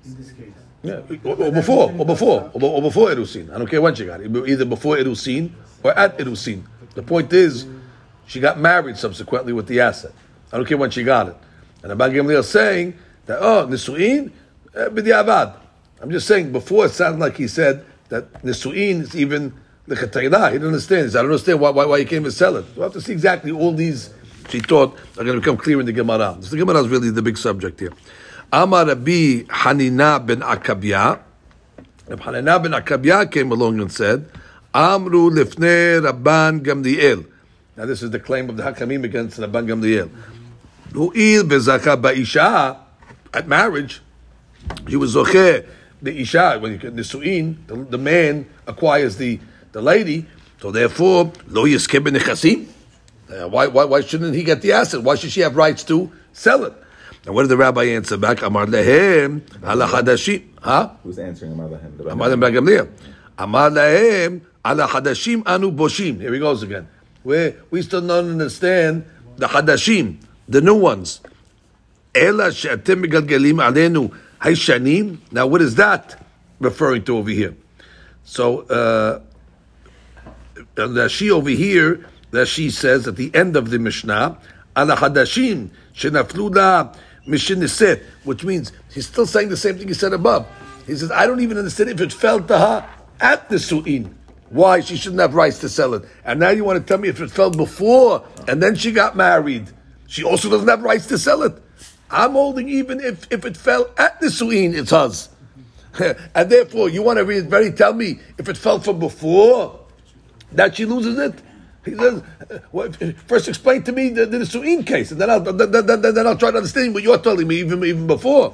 in 0.05 0.15
this 0.17 0.31
case. 0.33 0.51
yeah, 0.83 0.99
or, 1.23 1.35
or 1.35 1.51
before, 1.51 1.93
or 1.97 2.05
before, 2.05 2.51
or, 2.53 2.61
or 2.61 2.81
before 2.81 3.07
Irusin. 3.09 3.53
I 3.53 3.57
don't 3.57 3.67
care 3.67 3.81
when 3.81 3.95
she 3.95 4.05
got 4.05 4.19
it, 4.19 4.29
either 4.47 4.65
before 4.65 4.97
Irusin 4.97 5.51
or 5.81 5.97
at 5.97 6.17
Irusin. 6.17 6.63
The 6.95 7.03
point 7.03 7.31
is, 7.31 7.65
she 8.27 8.41
got 8.41 8.59
married 8.59 8.97
subsequently 8.97 9.53
with 9.53 9.67
the 9.67 9.79
asset. 9.79 10.11
I 10.51 10.57
don't 10.57 10.65
care 10.65 10.77
when 10.77 10.91
she 10.91 11.03
got 11.03 11.29
it. 11.29 11.37
And 11.81 11.91
Abba 11.93 12.09
Gamliel 12.09 12.39
is 12.39 12.49
saying 12.49 12.97
that, 13.25 13.39
oh, 13.41 13.65
Nisuin, 13.67 14.31
eh, 14.75 14.89
b'di'avad. 14.89 15.62
I'm 16.03 16.11
just 16.11 16.27
saying, 16.27 16.51
before 16.51 16.85
it 16.87 16.91
sounded 16.91 17.21
like 17.21 17.37
he 17.37 17.47
said 17.47 17.85
that 18.09 18.43
Nisuin 18.43 19.03
is 19.03 19.15
even 19.15 19.53
the 19.87 19.95
He 19.95 20.01
didn't 20.05 20.67
understand. 20.67 21.07
this. 21.07 21.15
I 21.15 21.19
don't 21.19 21.31
understand 21.31 21.61
why, 21.61 21.69
why, 21.69 21.85
why 21.85 21.97
you 21.97 22.05
came 22.05 22.25
and 22.25 22.33
sell 22.33 22.57
it. 22.57 22.65
We'll 22.75 22.83
have 22.83 22.93
to 22.93 22.99
see 22.99 23.13
exactly 23.13 23.51
all 23.51 23.71
these, 23.71 24.09
she 24.49 24.59
thought, 24.59 24.99
are 25.17 25.23
going 25.23 25.35
to 25.35 25.39
become 25.39 25.55
clear 25.55 25.79
in 25.79 25.85
the 25.85 25.93
Gemara. 25.93 26.37
So 26.41 26.49
the 26.49 26.57
Gemara 26.57 26.81
is 26.81 26.89
really 26.89 27.09
the 27.09 27.21
big 27.21 27.37
subject 27.37 27.79
here. 27.79 27.93
Amar 28.51 28.85
Rabbi 28.85 29.43
Hanina 29.43 30.25
ben 30.25 30.41
Akabya. 30.41 31.21
Rabbi 32.09 32.21
Hanina 32.21 32.61
ben 32.61 32.73
Akabya 32.73 33.31
came 33.31 33.53
along 33.53 33.79
and 33.79 33.89
said, 33.89 34.29
Amru 34.73 35.29
lifnei 35.29 36.01
Rabban 36.05 36.65
Gamliel. 36.65 37.25
Now 37.77 37.85
this 37.85 38.03
is 38.03 38.11
the 38.11 38.19
claim 38.19 38.49
of 38.49 38.57
the 38.57 38.63
Hakamim 38.63 39.05
against 39.05 39.39
Rabban 39.39 39.67
Gamliel. 39.67 40.09
Hu'il 40.91 41.43
bezaka 41.43 41.95
ba'isha, 41.95 42.77
at 43.33 43.47
marriage, 43.47 44.01
he 44.89 44.97
was 44.97 45.15
zocher, 45.15 45.65
the 46.03 46.19
isha, 46.19 46.57
when 46.59 46.73
you 46.73 46.77
get 46.77 46.95
nisuin, 46.95 47.55
the, 47.65 47.75
the 47.75 47.97
man 47.97 48.45
acquires 48.67 49.15
the, 49.15 49.39
the 49.71 49.81
lady, 49.81 50.25
so 50.61 50.69
therefore, 50.69 51.31
lo 51.47 51.65
yiskeh 51.65 52.03
b'nechasim. 52.03 52.67
Uh, 53.29 53.47
why, 53.47 53.67
why, 53.67 53.85
why 53.85 54.01
shouldn't 54.01 54.35
he 54.35 54.43
get 54.43 54.61
the 54.61 54.73
asset? 54.73 55.01
Why 55.01 55.15
should 55.15 55.31
she 55.31 55.41
have 55.41 55.55
rights 55.55 55.83
to 55.85 56.11
sell 56.33 56.65
it? 56.65 56.73
And 57.25 57.33
what 57.33 57.43
did 57.43 57.49
the 57.49 57.57
rabbi 57.57 57.85
answer 57.85 58.17
back? 58.17 58.41
Amar 58.41 58.65
lehem 58.65 59.41
ala 59.63 59.87
hadashim. 59.87 60.43
Huh? 60.61 60.91
Who's 61.03 61.17
answering 61.19 61.53
Amar 61.53 61.69
Lahem? 61.69 61.97
The 61.97 62.09
Amar 62.09 62.29
lehem 62.29 62.53
Gamliel. 62.53 62.89
Amar 63.37 63.69
lehem 63.69 64.41
anu 64.65 65.71
boshim. 65.71 66.19
Here 66.19 66.33
he 66.33 66.39
goes 66.39 66.63
again. 66.63 66.87
Where 67.23 67.55
we 67.71 67.81
still 67.81 68.05
don't 68.05 68.31
understand 68.31 69.05
the 69.37 69.47
hadashim, 69.47 70.17
the 70.49 70.59
new 70.59 70.75
ones. 70.75 71.21
Ela 72.13 72.51
she'atem 72.51 73.03
megalgalim 73.03 73.55
alenu 73.55 74.13
hayshanim. 74.43 75.19
Now 75.31 75.47
what 75.47 75.61
is 75.61 75.75
that 75.75 76.23
referring 76.59 77.03
to 77.05 77.17
over 77.17 77.29
here? 77.29 77.55
So, 78.23 78.61
uh, 78.67 79.19
she 81.07 81.31
over 81.31 81.49
here, 81.49 82.05
that 82.31 82.47
she 82.47 82.69
says 82.71 83.07
at 83.07 83.15
the 83.15 83.33
end 83.35 83.55
of 83.55 83.69
the 83.69 83.77
Mishnah, 83.77 84.39
ala 84.75 84.95
hadashim 84.95 85.69
shenaflu 85.93 86.55
la 86.55 86.93
mishiniset, 87.27 88.03
which 88.23 88.43
means 88.43 88.71
he's 88.91 89.07
still 89.07 89.27
saying 89.27 89.49
the 89.49 89.57
same 89.57 89.77
thing 89.77 89.87
he 89.87 89.93
said 89.93 90.13
above. 90.13 90.47
He 90.87 90.95
says, 90.95 91.11
I 91.11 91.27
don't 91.27 91.41
even 91.41 91.57
understand 91.57 91.91
if 91.91 92.01
it 92.01 92.11
fell 92.11 92.41
to 92.41 92.57
her 92.57 92.89
at 93.21 93.49
the 93.49 93.59
su'in. 93.59 94.13
Why 94.49 94.81
she 94.81 94.97
shouldn't 94.97 95.21
have 95.21 95.33
rights 95.33 95.59
to 95.59 95.69
sell 95.69 95.93
it. 95.93 96.03
And 96.25 96.39
now 96.39 96.49
you 96.49 96.63
want 96.63 96.79
to 96.79 96.85
tell 96.85 96.97
me 96.97 97.07
if 97.07 97.21
it 97.21 97.31
fell 97.31 97.49
before 97.49 98.23
and 98.47 98.61
then 98.61 98.75
she 98.75 98.91
got 98.91 99.15
married, 99.15 99.69
she 100.07 100.23
also 100.23 100.49
doesn't 100.49 100.67
have 100.67 100.83
rights 100.83 101.07
to 101.07 101.17
sell 101.17 101.43
it. 101.43 101.53
I'm 102.13 102.33
holding 102.33 102.69
even 102.69 102.99
if, 102.99 103.31
if 103.31 103.43
it 103.45 103.57
fell 103.57 103.89
at 103.97 104.21
the 104.21 104.29
su'in, 104.29 104.73
it's 104.75 104.91
hers. 104.91 105.29
and 106.35 106.49
therefore, 106.49 106.89
you 106.89 107.01
want 107.03 107.17
to 107.17 107.25
really 107.25 107.45
very 107.45 107.71
tell 107.71 107.93
me 107.93 108.19
if 108.37 108.49
it 108.49 108.57
fell 108.57 108.79
from 108.79 108.99
before 108.99 109.79
that 110.51 110.75
she 110.75 110.85
loses 110.85 111.17
it. 111.19 111.33
He 111.85 111.95
says, 111.95 112.23
uh, 112.49 113.11
first 113.27 113.49
explain 113.49 113.83
to 113.83 113.91
me 113.91 114.09
the, 114.09 114.25
the 114.25 114.45
Su'in 114.45 114.85
case, 114.85 115.11
and 115.11 115.19
then 115.19 115.29
I'll, 115.29 115.41
then, 115.41 115.69
then, 115.71 116.01
then, 116.01 116.27
I'll 116.27 116.37
try 116.37 116.51
to 116.51 116.57
understand 116.57 116.93
what 116.93 117.03
you're 117.03 117.17
telling 117.17 117.45
me 117.45 117.57
even, 117.59 117.83
even 117.83 118.07
before. 118.07 118.53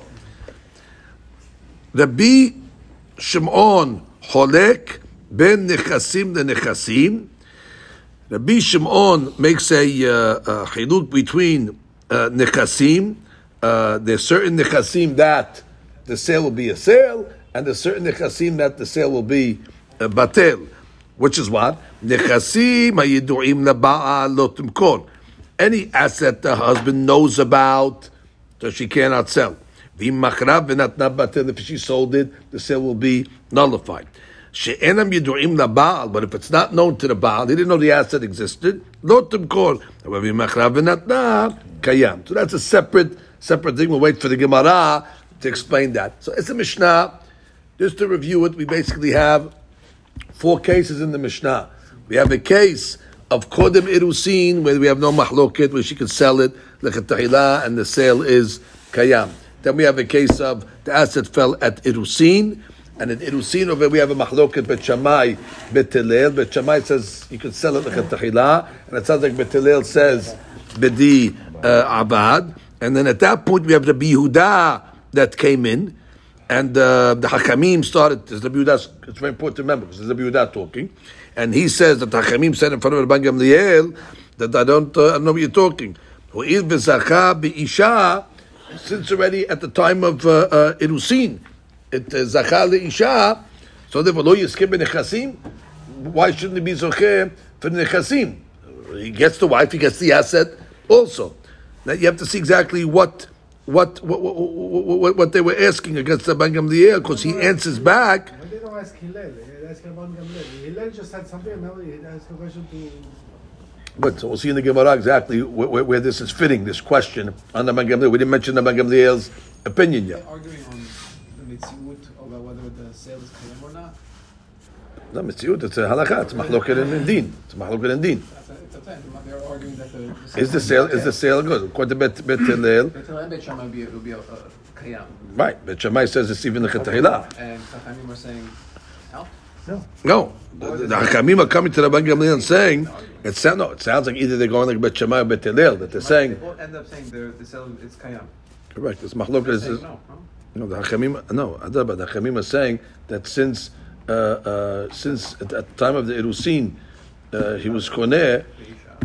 Rabbi 1.94 2.50
Shimon 3.20 4.02
holek 4.24 5.00
ben 5.30 5.68
nechasim 5.68 6.34
nechasim. 6.36 7.28
Rabbi 8.30 8.60
Shimon 8.60 9.34
makes 9.38 9.72
a, 9.72 9.86
uh, 9.86 10.66
chiluk 10.66 11.12
between 11.12 11.70
uh, 12.10 12.30
nechasim. 12.30 13.16
Uh, 13.62 13.98
there's 13.98 14.24
certain 14.26 14.58
nechasim 14.58 15.16
that 15.18 15.62
the 16.06 16.16
sale 16.16 16.44
will 16.44 16.52
be 16.52 16.70
a 16.70 16.76
sale, 16.76 17.30
and 17.54 17.68
there's 17.68 17.80
certain 17.80 18.04
nechasim 18.06 18.58
that 18.58 18.78
the 18.78 18.86
sale 18.86 19.12
will 19.12 19.24
be 19.24 19.60
a 20.00 20.08
batel. 20.08 20.68
Which 21.18 21.38
is 21.38 21.50
what? 21.50 21.78
Nechasim 22.04 22.94
hayidu'im 22.94 23.66
laba'al 23.70 24.36
lo 24.38 24.50
timkor. 24.50 25.08
Any 25.58 25.92
asset 25.94 26.42
the 26.42 26.56
husband 26.56 27.06
knows 27.06 27.38
about 27.38 28.10
that 28.60 28.72
she 28.72 28.88
cannot 28.88 29.28
sell. 29.30 29.58
If 30.02 31.60
she 31.60 31.78
sold 31.78 32.16
it, 32.16 32.52
the 32.52 32.60
sale 32.62 32.82
will 32.82 32.96
be 32.96 33.26
nullified. 33.52 34.08
She'enam 34.54 35.12
yidu'im 35.12 35.58
laba'al, 35.58 36.14
but 36.14 36.24
if 36.24 36.34
it's 36.34 36.50
not 36.50 36.74
known 36.74 36.96
to 36.98 37.08
the 37.10 37.16
Baal, 37.16 37.48
he 37.48 37.56
didn't 37.56 37.68
know 37.68 37.78
the 37.78 37.92
asset 37.92 38.24
existed, 38.24 38.82
lo 39.04 39.24
timkor. 39.26 39.82
However, 40.06 40.28
kayam. 41.82 42.28
So 42.28 42.34
that's 42.34 42.54
a 42.54 42.60
separate, 42.60 43.18
separate 43.40 43.78
thing. 43.78 43.90
We'll 43.90 44.00
wait 44.00 44.22
for 44.22 44.28
the 44.28 44.38
Gemara 44.38 45.08
to 45.42 45.48
explain 45.48 45.94
that. 45.94 46.24
So 46.24 46.34
it's 46.34 46.50
a 46.50 46.54
Mishnah. 46.54 47.20
Just 47.78 47.98
to 48.00 48.08
review 48.08 48.44
it, 48.46 48.56
we 48.56 48.66
basically 48.66 49.12
have 49.12 49.56
four 50.34 50.60
cases 50.60 51.02
in 51.02 51.12
the 51.12 51.18
Mishnah. 51.18 51.70
We 52.08 52.18
have 52.18 52.32
a 52.32 52.38
case 52.38 52.98
of 53.32 53.50
Kodem 53.50 53.88
Irusin, 53.88 54.64
where 54.64 54.80
we 54.80 54.88
have 54.88 55.00
no 55.00 55.12
mahloket, 55.12 55.72
where 55.72 55.84
she 55.84 55.96
can 55.96 56.08
sell 56.08 56.42
it, 56.42 56.52
lechatahila, 56.82 57.66
and 57.66 57.78
the 57.78 57.86
sale 57.86 58.22
is 58.22 58.60
kayam. 58.92 59.30
Then 59.62 59.76
we 59.76 59.84
have 59.84 59.98
a 59.98 60.04
case 60.04 60.40
of 60.40 60.66
the 60.84 60.94
asset 60.94 61.28
fell 61.28 61.56
at 61.62 61.84
Irusin, 61.84 62.62
and 63.00 63.12
in 63.12 63.20
Irusin 63.20 63.68
over 63.68 63.88
we 63.88 64.00
have 64.00 64.12
a 64.12 64.16
mahloket 64.16 64.68
bet 64.68 64.84
Shammai 64.84 65.36
bet 65.72 65.94
Hillel. 65.94 66.32
Bet 66.32 66.54
Shammai 66.54 66.80
says 66.82 67.28
you 67.30 67.38
can 67.38 67.54
sell 67.54 67.78
it 67.78 67.86
lechatahila, 67.86 68.68
and 68.88 68.98
it 68.98 69.06
sounds 69.06 69.22
like 69.22 69.38
bet 69.38 69.52
says 69.86 70.36
bedi 70.74 71.36
uh, 71.64 72.02
abad. 72.02 72.56
And 72.82 72.96
then 72.96 73.08
at 73.08 73.20
that 73.20 73.46
point 73.46 73.66
we 73.66 73.74
have 73.74 73.86
the 73.86 73.94
Yehuda 73.94 74.84
that 75.12 75.38
came 75.38 75.66
in, 75.66 75.98
and 76.50 76.78
uh, 76.78 77.14
the 77.16 77.28
Hakamim 77.28 77.84
started. 77.84 78.26
There's 78.28 78.42
the 78.42 78.50
Yehuda. 78.50 79.08
It's 79.08 79.20
very 79.20 79.30
important 79.30 79.58
to 79.58 79.64
remember 79.64 79.86
because 79.86 80.00
there's 80.00 80.10
the 80.10 80.16
Yehuda 80.16 80.54
talking, 80.54 80.90
and 81.36 81.54
he 81.54 81.68
says 81.68 82.00
that 82.00 82.12
the 82.12 82.22
Hakamim 82.22 82.56
said 82.56 82.74
in 82.74 82.80
front 82.80 82.96
of 82.96 83.08
Rabban 83.08 83.24
Gamliel 83.24 83.98
that 84.38 84.56
I 84.56 84.64
don't, 84.64 84.96
uh, 84.96 85.08
I 85.08 85.12
don't 85.14 85.26
know 85.26 85.34
what 85.34 85.42
you're 85.42 85.50
talking. 85.50 85.98
Since 88.78 89.12
already 89.12 89.50
at 89.50 89.62
the 89.62 89.68
time 89.68 90.04
of 90.04 90.26
uh, 90.26 90.30
uh, 90.30 90.74
Irusin, 90.76 91.40
it 91.92 92.14
uh, 92.14 92.24
zachah 92.26 92.68
leisha, 92.70 93.44
so 93.90 94.02
therefore 94.04 94.24
lo 94.24 94.36
benechasim. 94.36 95.36
Why 95.98 96.32
shouldn't 96.32 96.60
he 96.60 96.64
be 96.64 96.74
zocheh 96.74 97.32
for 97.60 97.70
nechasim? 97.72 98.38
He 98.96 99.10
gets 99.12 99.38
the 99.40 99.48
wife, 99.48 99.72
he 99.72 99.80
gets 99.80 100.00
the 100.00 100.12
asset 100.12 100.48
also. 100.88 101.36
Now 101.90 101.96
you 101.96 102.06
have 102.06 102.18
to 102.18 102.26
see 102.28 102.38
exactly 102.38 102.86
what 102.86 103.26
what 103.66 104.00
what, 104.04 104.22
what, 104.22 105.18
what 105.18 105.34
they 105.34 105.42
were 105.42 105.56
asking 105.58 105.98
against 105.98 106.28
the 106.28 106.36
Rabban 106.36 106.54
Gamliel 106.54 107.02
because 107.02 107.24
he 107.24 107.32
answers 107.42 107.80
back. 107.80 108.30
Why 108.30 108.46
they 108.46 108.60
don't 108.60 108.78
ask 108.78 108.96
Hillel? 108.98 109.32
They 109.32 109.68
ask 109.68 109.82
Rabban 109.82 110.16
Gamliel. 110.16 110.66
Hillel 110.66 110.92
just 110.92 111.12
had 111.12 111.28
something, 111.28 111.52
and 111.52 111.64
now 111.64 111.74
he 111.74 111.94
asked 112.06 112.30
a 112.30 112.34
question 112.36 112.68
to. 112.70 112.92
But 113.98 114.20
so 114.20 114.28
we'll 114.28 114.38
see 114.38 114.50
in 114.50 114.56
the 114.56 114.62
Gemara 114.62 114.94
exactly 114.94 115.42
where, 115.42 115.68
where, 115.68 115.84
where 115.84 116.00
this 116.00 116.22
is 116.22 116.30
fitting, 116.30 116.64
this 116.64 116.80
question 116.80 117.34
on 117.56 117.66
the 117.66 117.72
Rabban 117.74 117.88
Gamliel. 117.90 118.12
We 118.12 118.20
didn't 118.20 118.30
mention 118.30 118.54
the 118.54 118.62
Rabban 118.62 118.82
Gamliel's 118.82 119.32
opinion 119.66 120.06
yet. 120.06 120.24
arguing 120.28 120.64
on 120.66 120.86
the 121.40 121.56
mitziut 121.56 122.04
about 122.20 122.42
whether 122.42 122.70
the 122.70 122.94
sale 122.94 123.18
is 123.18 123.32
kayam 123.32 123.64
or 123.64 123.74
not. 123.74 123.96
No, 125.12 125.24
Mitziut, 125.24 125.64
it's 125.64 125.78
a 125.80 125.88
halakha, 125.90 126.22
it's 126.22 126.34
mahloket 126.34 126.78
in 126.84 127.04
din. 127.08 127.34
It's 127.46 127.56
mahloket 127.56 127.94
in 127.94 128.02
din. 128.02 128.24
That's 128.32 128.50
a, 128.50 128.54
it's 128.64 128.76
a 128.76 128.82
thing. 128.82 129.02
They're 129.26 129.44
arguing 129.48 129.76
that 129.78 129.92
the, 129.92 129.99
Is 130.38 130.52
the 130.52 130.60
sale, 130.60 130.86
is 130.86 131.04
the 131.04 131.14
sale 131.14 131.42
good? 131.42 131.64
According 131.70 131.90
to 131.90 131.96
Bet, 131.96 132.26
Bet 132.28 132.40
Hillel, 132.40 132.90
Bet 132.90 133.06
Hillel 133.06 133.20
and 133.20 133.30
Bet 133.32 133.44
Shammai 133.44 133.64
would 133.64 133.72
be, 133.72 133.86
would 133.86 134.04
be 134.04 134.12
a, 134.12 134.20
a 134.20 135.06
right, 135.36 135.66
Bet 135.66 135.82
Shammai 135.82 136.06
says 136.06 136.32
it's 136.32 136.46
even 136.46 136.64
the 136.64 136.70
chetahila. 136.70 137.38
and 137.38 137.62
Chachamim 137.64 138.10
are 138.10 138.16
saying 138.16 138.50
out. 139.14 139.28
No. 139.68 139.86
No, 140.04 140.34
the, 140.58 140.88
the 140.88 140.96
Hakamim 140.96 141.44
are 141.44 141.48
coming 141.48 141.72
to 141.74 141.82
the 141.82 141.90
Rabban 141.90 142.06
Gamliel 142.08 142.34
and 142.36 142.44
saying, 142.44 142.88
it 143.24 143.36
sounds, 143.36 143.58
no, 143.58 143.72
it 143.72 143.82
sounds 143.82 144.08
like 144.08 144.16
either 144.16 144.38
they're 144.38 144.48
going 144.48 144.68
like 144.68 144.82
Bet 144.82 144.98
Shammai 144.98 145.20
or 145.20 145.26
Bet 145.26 145.44
Hillel, 145.44 145.76
that 145.76 145.92
they're 145.92 146.00
They 146.02 146.08
saying, 146.08 146.36
both 146.36 146.60
end 146.60 146.76
up 146.76 146.88
saying 146.88 147.10
the 147.10 147.34
the 147.38 147.46
sale 147.46 147.70
is 147.84 147.96
kayam. 147.96 148.26
correct, 148.74 149.04
it's 149.04 149.14
mahloket, 149.14 149.50
is, 149.50 149.64
Saying 149.64 149.82
no, 149.82 150.00
no. 150.10 150.20
No, 150.56 150.68
the 150.68 150.78
Hachamim, 150.78 151.32
no, 151.32 151.56
Adaba, 151.62 151.96
the 151.98 152.08
Hachamim 152.08 152.38
are 152.40 152.44
saying 152.44 152.80
that 153.10 153.28
since, 153.28 153.70
uh, 154.08 154.12
uh, 154.12 154.92
since 154.92 155.34
at, 155.42 155.54
at 155.54 155.70
the 155.70 155.86
time 155.86 155.96
of 155.96 156.08
the 156.08 156.14
Erusin, 156.14 156.74
uh, 157.34 157.56
he 157.56 157.70
was 157.70 157.90
Koneh, 157.90 158.44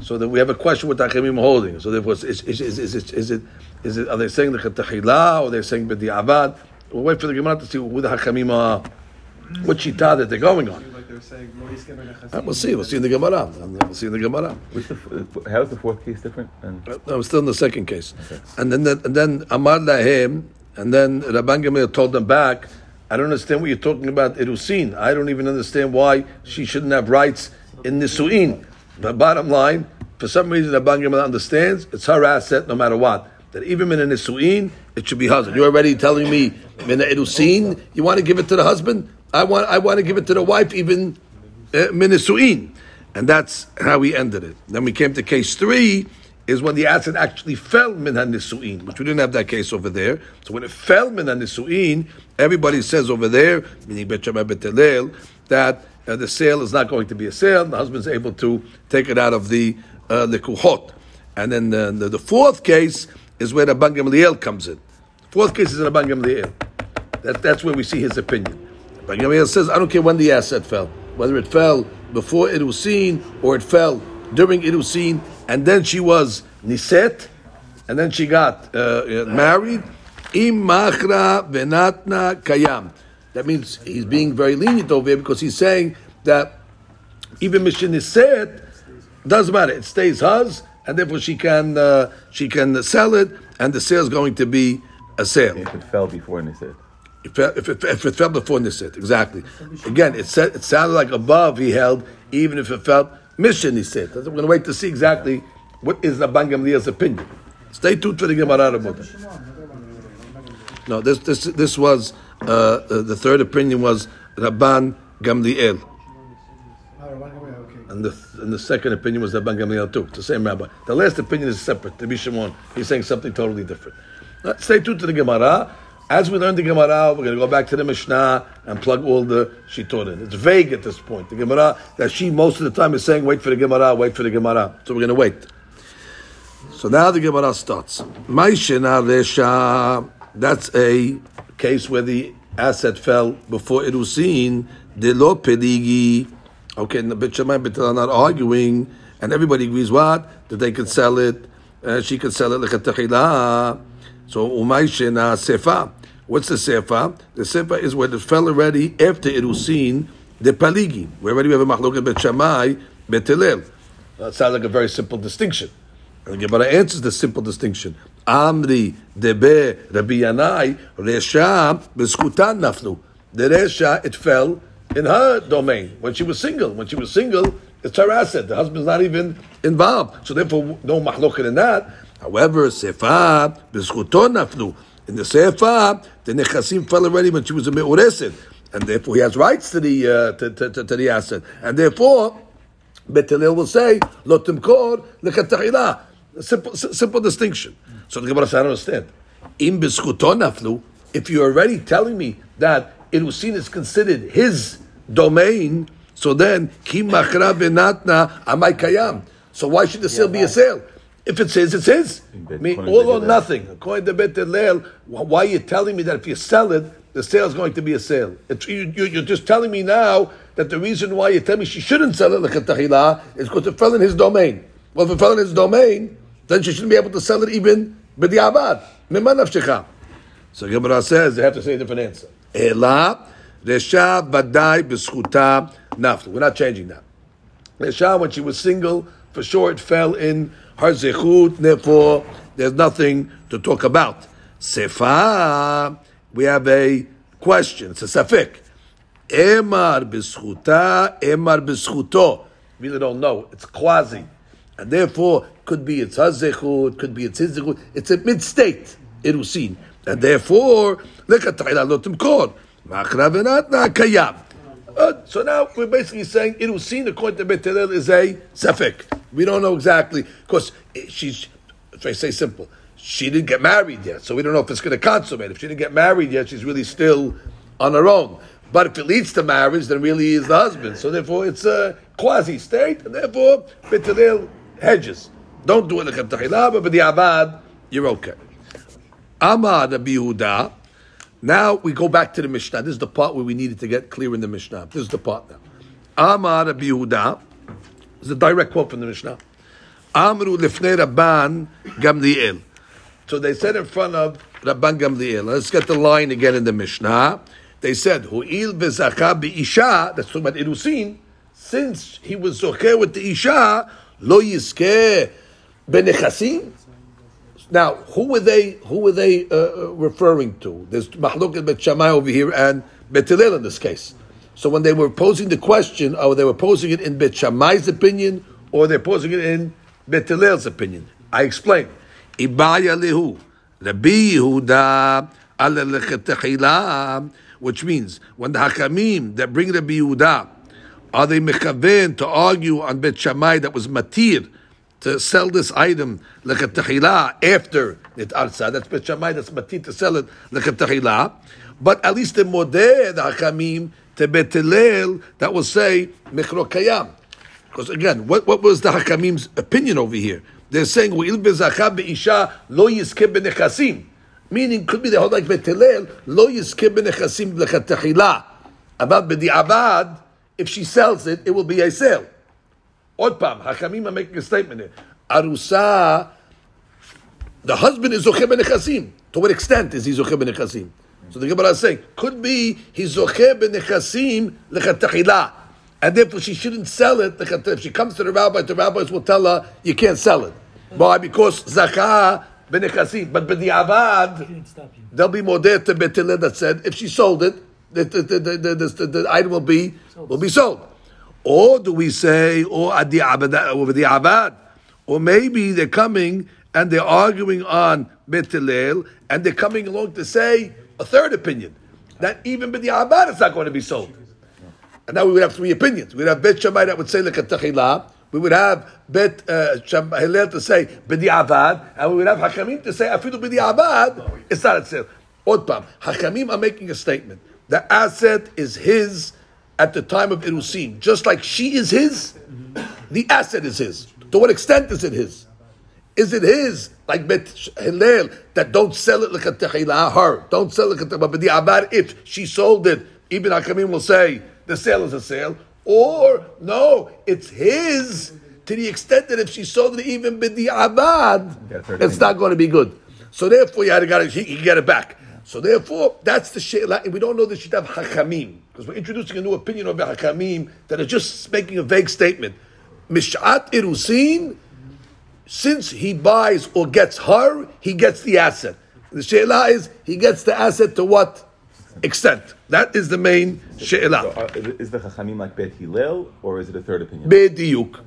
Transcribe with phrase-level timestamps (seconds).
[0.03, 1.81] so that we have a question what the Hachamim holding.
[1.81, 3.43] So therefore, is, is, is, is, is, it, is, it,
[3.85, 6.57] is it, are they saying the Chetahila, or they're saying B'di Abad?
[6.93, 8.83] We'll wait for the Gemara to see who the Hachamim are,
[9.65, 10.93] what shita that they're going on.
[10.93, 12.45] Like they're saying lo yiskem ben Uh, nechasim.
[12.45, 13.47] We'll see, we'll see in the Gemara.
[13.47, 14.57] We'll see in the Gemara.
[14.73, 16.51] The, how is the fourth case different?
[16.63, 18.15] And No, I'm still in the second case.
[18.59, 20.45] And then, and then Amar Lahem,
[20.77, 22.69] and then Rabban Gamliel told them back,
[23.11, 24.97] I don't understand what you're talking about Irusin.
[24.97, 27.51] I don't even understand why she shouldn't have rights
[27.85, 28.65] in Nisuin.
[28.99, 29.87] But bottom line,
[30.19, 33.31] for some reason Rabban Gamliel understands it's her asset no matter what.
[33.53, 35.57] That even in a Nisuin, it should be husband.
[35.57, 39.09] You're already telling me in a Irusin, you want to give it to the husband?
[39.33, 41.17] I want, I want to give it to the wife even
[41.73, 42.75] uh, Minisuin.
[43.15, 44.57] And that's how we ended it.
[44.69, 46.07] Then we came to case three,
[46.47, 49.89] is when the asset actually fell min nisuin, which we didn't have that case over
[49.89, 50.21] there.
[50.45, 52.09] So when it fell min nisuin,
[52.39, 54.23] everybody says over there, meaning Bet
[55.49, 57.65] that uh, the sale is not going to be a sale.
[57.65, 59.77] The husband's able to take it out of the
[60.11, 60.27] uh.
[61.37, 63.07] And then the, the, the fourth case
[63.39, 64.81] is where the Rabban Gamliel comes in.
[65.31, 66.53] Fourth case is Rabban Gamliel.
[67.23, 68.69] That, that's where we see his opinion.
[69.07, 72.63] Rabban Gamliel says, I don't care when the asset fell, whether it fell before it
[72.63, 74.01] was seen or it fell
[74.35, 77.29] during it was seen, and then she was niset,
[77.89, 79.83] and then she got uh, uh, married.
[80.33, 82.91] Im machra venatna kayam.
[83.35, 86.61] That means he's being very lenient over here because he's saying that
[87.41, 88.63] even Mishin said
[89.27, 93.73] doesn't matter; it stays hers, and therefore she can uh, she can sell it, and
[93.73, 94.81] the sale is going to be
[95.19, 95.57] a sale.
[95.57, 96.75] if it fell before said,
[97.25, 99.43] If it, if it, if it fell before Nisit, exactly.
[99.87, 104.15] Again, it said it sounded like above he held, even if it felt mission Nisit.
[104.15, 105.43] We're going to wait to see exactly
[105.81, 107.27] what is Rabban Gamliel's opinion.
[107.73, 108.71] Stay tuned for the Gemara.
[110.87, 112.13] No, this this this was
[112.49, 115.81] uh, the third opinion was Rabban Gamliel,
[117.89, 120.05] and the and the second opinion was Rabban Gamliel too.
[120.13, 120.67] The same rabbi.
[120.87, 121.95] The last opinion is separate.
[122.01, 123.97] Rabbi Shimon, he's saying something totally different.
[124.45, 125.75] Uh, Stay tuned to the Gemara.
[126.11, 129.05] As we learn the Gemara, we're going to go back to the Mishnah and plug
[129.05, 130.23] all the Shitot in.
[130.23, 131.31] It's vague at this point.
[131.31, 134.15] The Gemara that she most of the time is saying, "Wait for the Gemara, wait
[134.15, 135.47] for the Gemara." So we're going to wait.
[136.73, 138.03] So now the Gemara starts.
[138.29, 140.11] Maishena Resha.
[140.35, 141.19] That's a
[141.65, 144.67] case where the asset fell before Irusin,
[144.99, 146.31] de lo peligi.
[146.77, 147.13] Okay, the
[147.53, 148.87] and Bet are not arguing,
[149.23, 150.29] and everybody agrees what?
[150.49, 151.43] That they could sell it,
[151.83, 153.81] uh, she could sell it lechatachila.
[154.27, 155.91] So, umay shena sefa.
[156.27, 157.19] What's the sefa?
[157.35, 160.07] The sefa is where it fell already after Irusin,
[160.43, 161.09] the paligi.
[161.23, 162.75] We already have a machloket Bet Shammai,
[163.09, 165.71] Bet That sounds like a very simple distinction.
[166.27, 167.97] And the Gemara answers the simple distinction.
[168.27, 172.99] Amri debe Rabbi Yanai resha b'schutan naflu.
[173.33, 174.61] The resha it fell
[174.97, 176.71] in her domain when she was single.
[176.71, 178.49] When she was single, it's her asset.
[178.49, 181.91] The husband's not even involved, so therefore no machloket in that.
[182.21, 184.75] However, sefa b'schuton naflu.
[185.07, 188.33] In the sefa, the nechasim fell already when she was a meureset,
[188.73, 191.79] and therefore he has rights to the uh, to, to, to, to the asset, and
[191.79, 192.41] therefore.
[193.07, 196.01] Bet will say, "Lo timkor lekatachila."
[196.41, 197.77] Simple, simple distinction.
[198.15, 199.07] So the Gemara says, "I don't understand."
[199.59, 200.81] Im naflu.
[201.13, 204.79] If you're already telling me that Irusin is considered his
[205.13, 209.23] domain, so then ki machra benatna amai kayam.
[209.51, 210.81] So why should the sale be a sale?
[211.27, 212.21] If it's his, it's his.
[212.53, 213.67] I mean, all or nothing.
[213.69, 217.23] According to Bet Hillel, why are you telling me that if you sell it, the
[217.25, 218.37] sale is going to be a sale?
[218.49, 221.65] It's, you, you, you're just telling me now that the reason why you tell me
[221.65, 224.65] she shouldn't sell it like is because it fell in his domain.
[224.93, 226.17] Well, if it fell in his domain,
[226.47, 228.83] then she shouldn't be able to sell it even b'di'abad.
[229.11, 229.85] Mimma nafshecha.
[230.53, 232.29] So Gemara says they have to say a different answer.
[232.55, 233.27] Ela
[233.65, 236.29] resha badai b'schuta naflu.
[236.29, 237.03] We're not changing that.
[237.79, 242.25] Resha, when she was single, for sure it fell in her zechut, therefore
[242.57, 244.27] there's nothing to talk about.
[244.61, 245.99] Sefa,
[246.33, 247.07] we have a
[247.41, 247.91] question.
[247.91, 248.61] It's a safik.
[249.29, 252.45] Emar b'schuta, emar b'schuto.
[252.79, 253.49] Really don't know.
[253.53, 254.25] It's quasi.
[254.79, 257.61] And therefore, could be it's her zechut, could be it's his.
[257.95, 259.77] It's a mid-state, irusin.
[260.07, 262.53] And therefore, lekatayla lo timkor.
[262.89, 263.31] Machra
[263.93, 264.37] kayam.
[264.97, 269.05] Uh, so now we're basically saying irusin according to Bet is a safek.
[269.33, 270.73] We don't know exactly because
[271.09, 271.49] she's.
[271.93, 274.81] If I say simple, she didn't get married yet, so we don't know if it's
[274.81, 275.53] going to consummate.
[275.53, 277.37] If she didn't get married yet, she's really still
[277.79, 278.41] on her own.
[278.73, 280.97] But if it leads to marriage, then really is the husband.
[280.97, 284.03] So therefore, it's a quasi state, and therefore Bet
[284.81, 285.31] hedges.
[285.65, 287.61] Don't do it like a tahila, but the abad,
[287.91, 288.35] you're okay.
[289.41, 290.71] Amar Rabbi.
[291.43, 292.83] Now we go back to the Mishnah.
[292.83, 294.89] This is the part where we needed to get clear in the Mishnah.
[294.91, 295.59] This is the part now.
[296.17, 297.41] Amar Rabbi Yehuda.
[298.23, 299.37] Is a direct quote from the Mishnah.
[300.15, 301.67] Amru lifnei Rabban
[302.01, 302.63] Gamliel.
[303.27, 305.45] So they said in front of Rabban Gamliel.
[305.45, 307.41] Let's get the line again in the Mishnah.
[307.81, 311.19] They said, Hu'il bezacha bi'isha, that's talking about Irusin,
[311.53, 315.31] since he was zocher with the Isha, lo yizkeh
[315.91, 316.73] benechasim.
[317.71, 318.73] Now, who were they?
[318.87, 320.87] Who were they uh, uh, referring to?
[320.91, 324.15] There's Mahluk Bet Shammai over here and Bet in this case.
[324.55, 327.89] So when they were posing the question, or they were posing it in Bet Shammai's
[327.89, 329.75] opinion, or they're posing it in
[330.07, 331.89] Bet opinion, I explain.
[332.39, 333.39] Ibaya lehu,
[333.81, 335.31] Rabbi Yehuda
[337.61, 340.49] which means when the Hakamim that bring Rabbi Yehuda
[341.15, 344.51] are they mechaven to argue on Bet Shammai that was matir
[345.01, 348.73] to sell this item like a tahila after it arsa.
[348.73, 351.33] That's Bet Shammai, that's matir to sell it like a tahila.
[351.81, 357.11] But at least the modeh, the hakamim, to Bet that will say mechro kayam.
[357.69, 360.43] Because again, what, what was the hakamim's opinion over here?
[360.71, 364.05] They're saying "U'il bezacha beisha lo yizke benechasim,"
[364.51, 368.45] meaning could be the whole like Bet lo yizke benechasim like a tahila.
[368.99, 370.24] About b'di'abad,
[370.57, 372.27] if she sells it, it will be a sale.
[373.19, 374.91] Od pam, Hakamim are making a statement here.
[375.31, 376.31] Arusa,
[377.63, 379.11] the husband is Zoche Benechasim.
[379.33, 380.91] To what extent is he Zoche Benechasim?
[381.31, 385.53] So the Gemara is saying, could be he's Zoche Benechasim lechatachila.
[386.03, 387.35] And therefore she shouldn't sell it.
[387.41, 390.53] If she comes to the rabbi, the rabbis will tell her, you can't sell it.
[390.91, 391.19] Why?
[391.19, 393.33] Because Zakah Benechasim.
[393.33, 397.55] But B'di'avad, there'll be more there to Bet Hillel that said, if she sold it,
[397.95, 400.81] the, the, the, the, the, the, the item will be, will be sold.
[401.45, 404.55] Or do we say, or abad, over the abad?
[405.07, 410.25] Or maybe they're coming and they're arguing on Bet Hillel, and they're coming along to
[410.25, 411.75] say a third opinion
[412.21, 414.13] that even b'di abad it's not going to be sold.
[415.07, 416.15] And now we would have three opinions.
[416.15, 418.11] We'd have Bet Shammai that would say like a.
[418.33, 419.79] We would have Bet uh,
[420.19, 424.43] Hillel to say b'di abad, and we would have Hakamim to say afidu b'di abad.
[424.51, 425.07] It's not a sale.
[425.47, 427.41] Odpam, Hakamim are making a statement.
[427.69, 429.33] The asset is his
[429.79, 431.01] at the time of Irusin.
[431.01, 432.35] Just like she is his,
[433.11, 434.07] the asset is his.
[434.31, 435.47] To what extent is it his?
[436.17, 437.49] Is it his, like Bet
[437.79, 441.41] Hillel, that don't sell it like a techila, her, don't sell it like a but
[441.41, 445.57] the abad, if she sold it, even Hakamim will say the sale is a sale,
[445.85, 448.33] or no, it's his
[448.67, 451.57] to the extent that if she sold it even b'di abad,
[452.01, 452.99] it's not going to be good.
[453.31, 455.19] So therefore, you had to get it, he can get it back.
[455.45, 457.03] So therefore, that's the she'la.
[457.11, 460.71] We don't know the shit of hakamim because we're introducing a new opinion of hakamim
[460.89, 462.55] that is just making a vague statement.
[463.11, 464.57] Mishat irusin,
[465.47, 468.77] since he buys or gets her, he gets the asset.
[469.13, 471.47] The she'la is he gets the asset to what
[472.03, 472.43] extent?
[472.71, 474.29] That is the main So, she'la.
[474.31, 477.29] uh, is the Chachamim like Bet Hillel, or is it a third opinion?
[477.29, 478.01] Bediuk.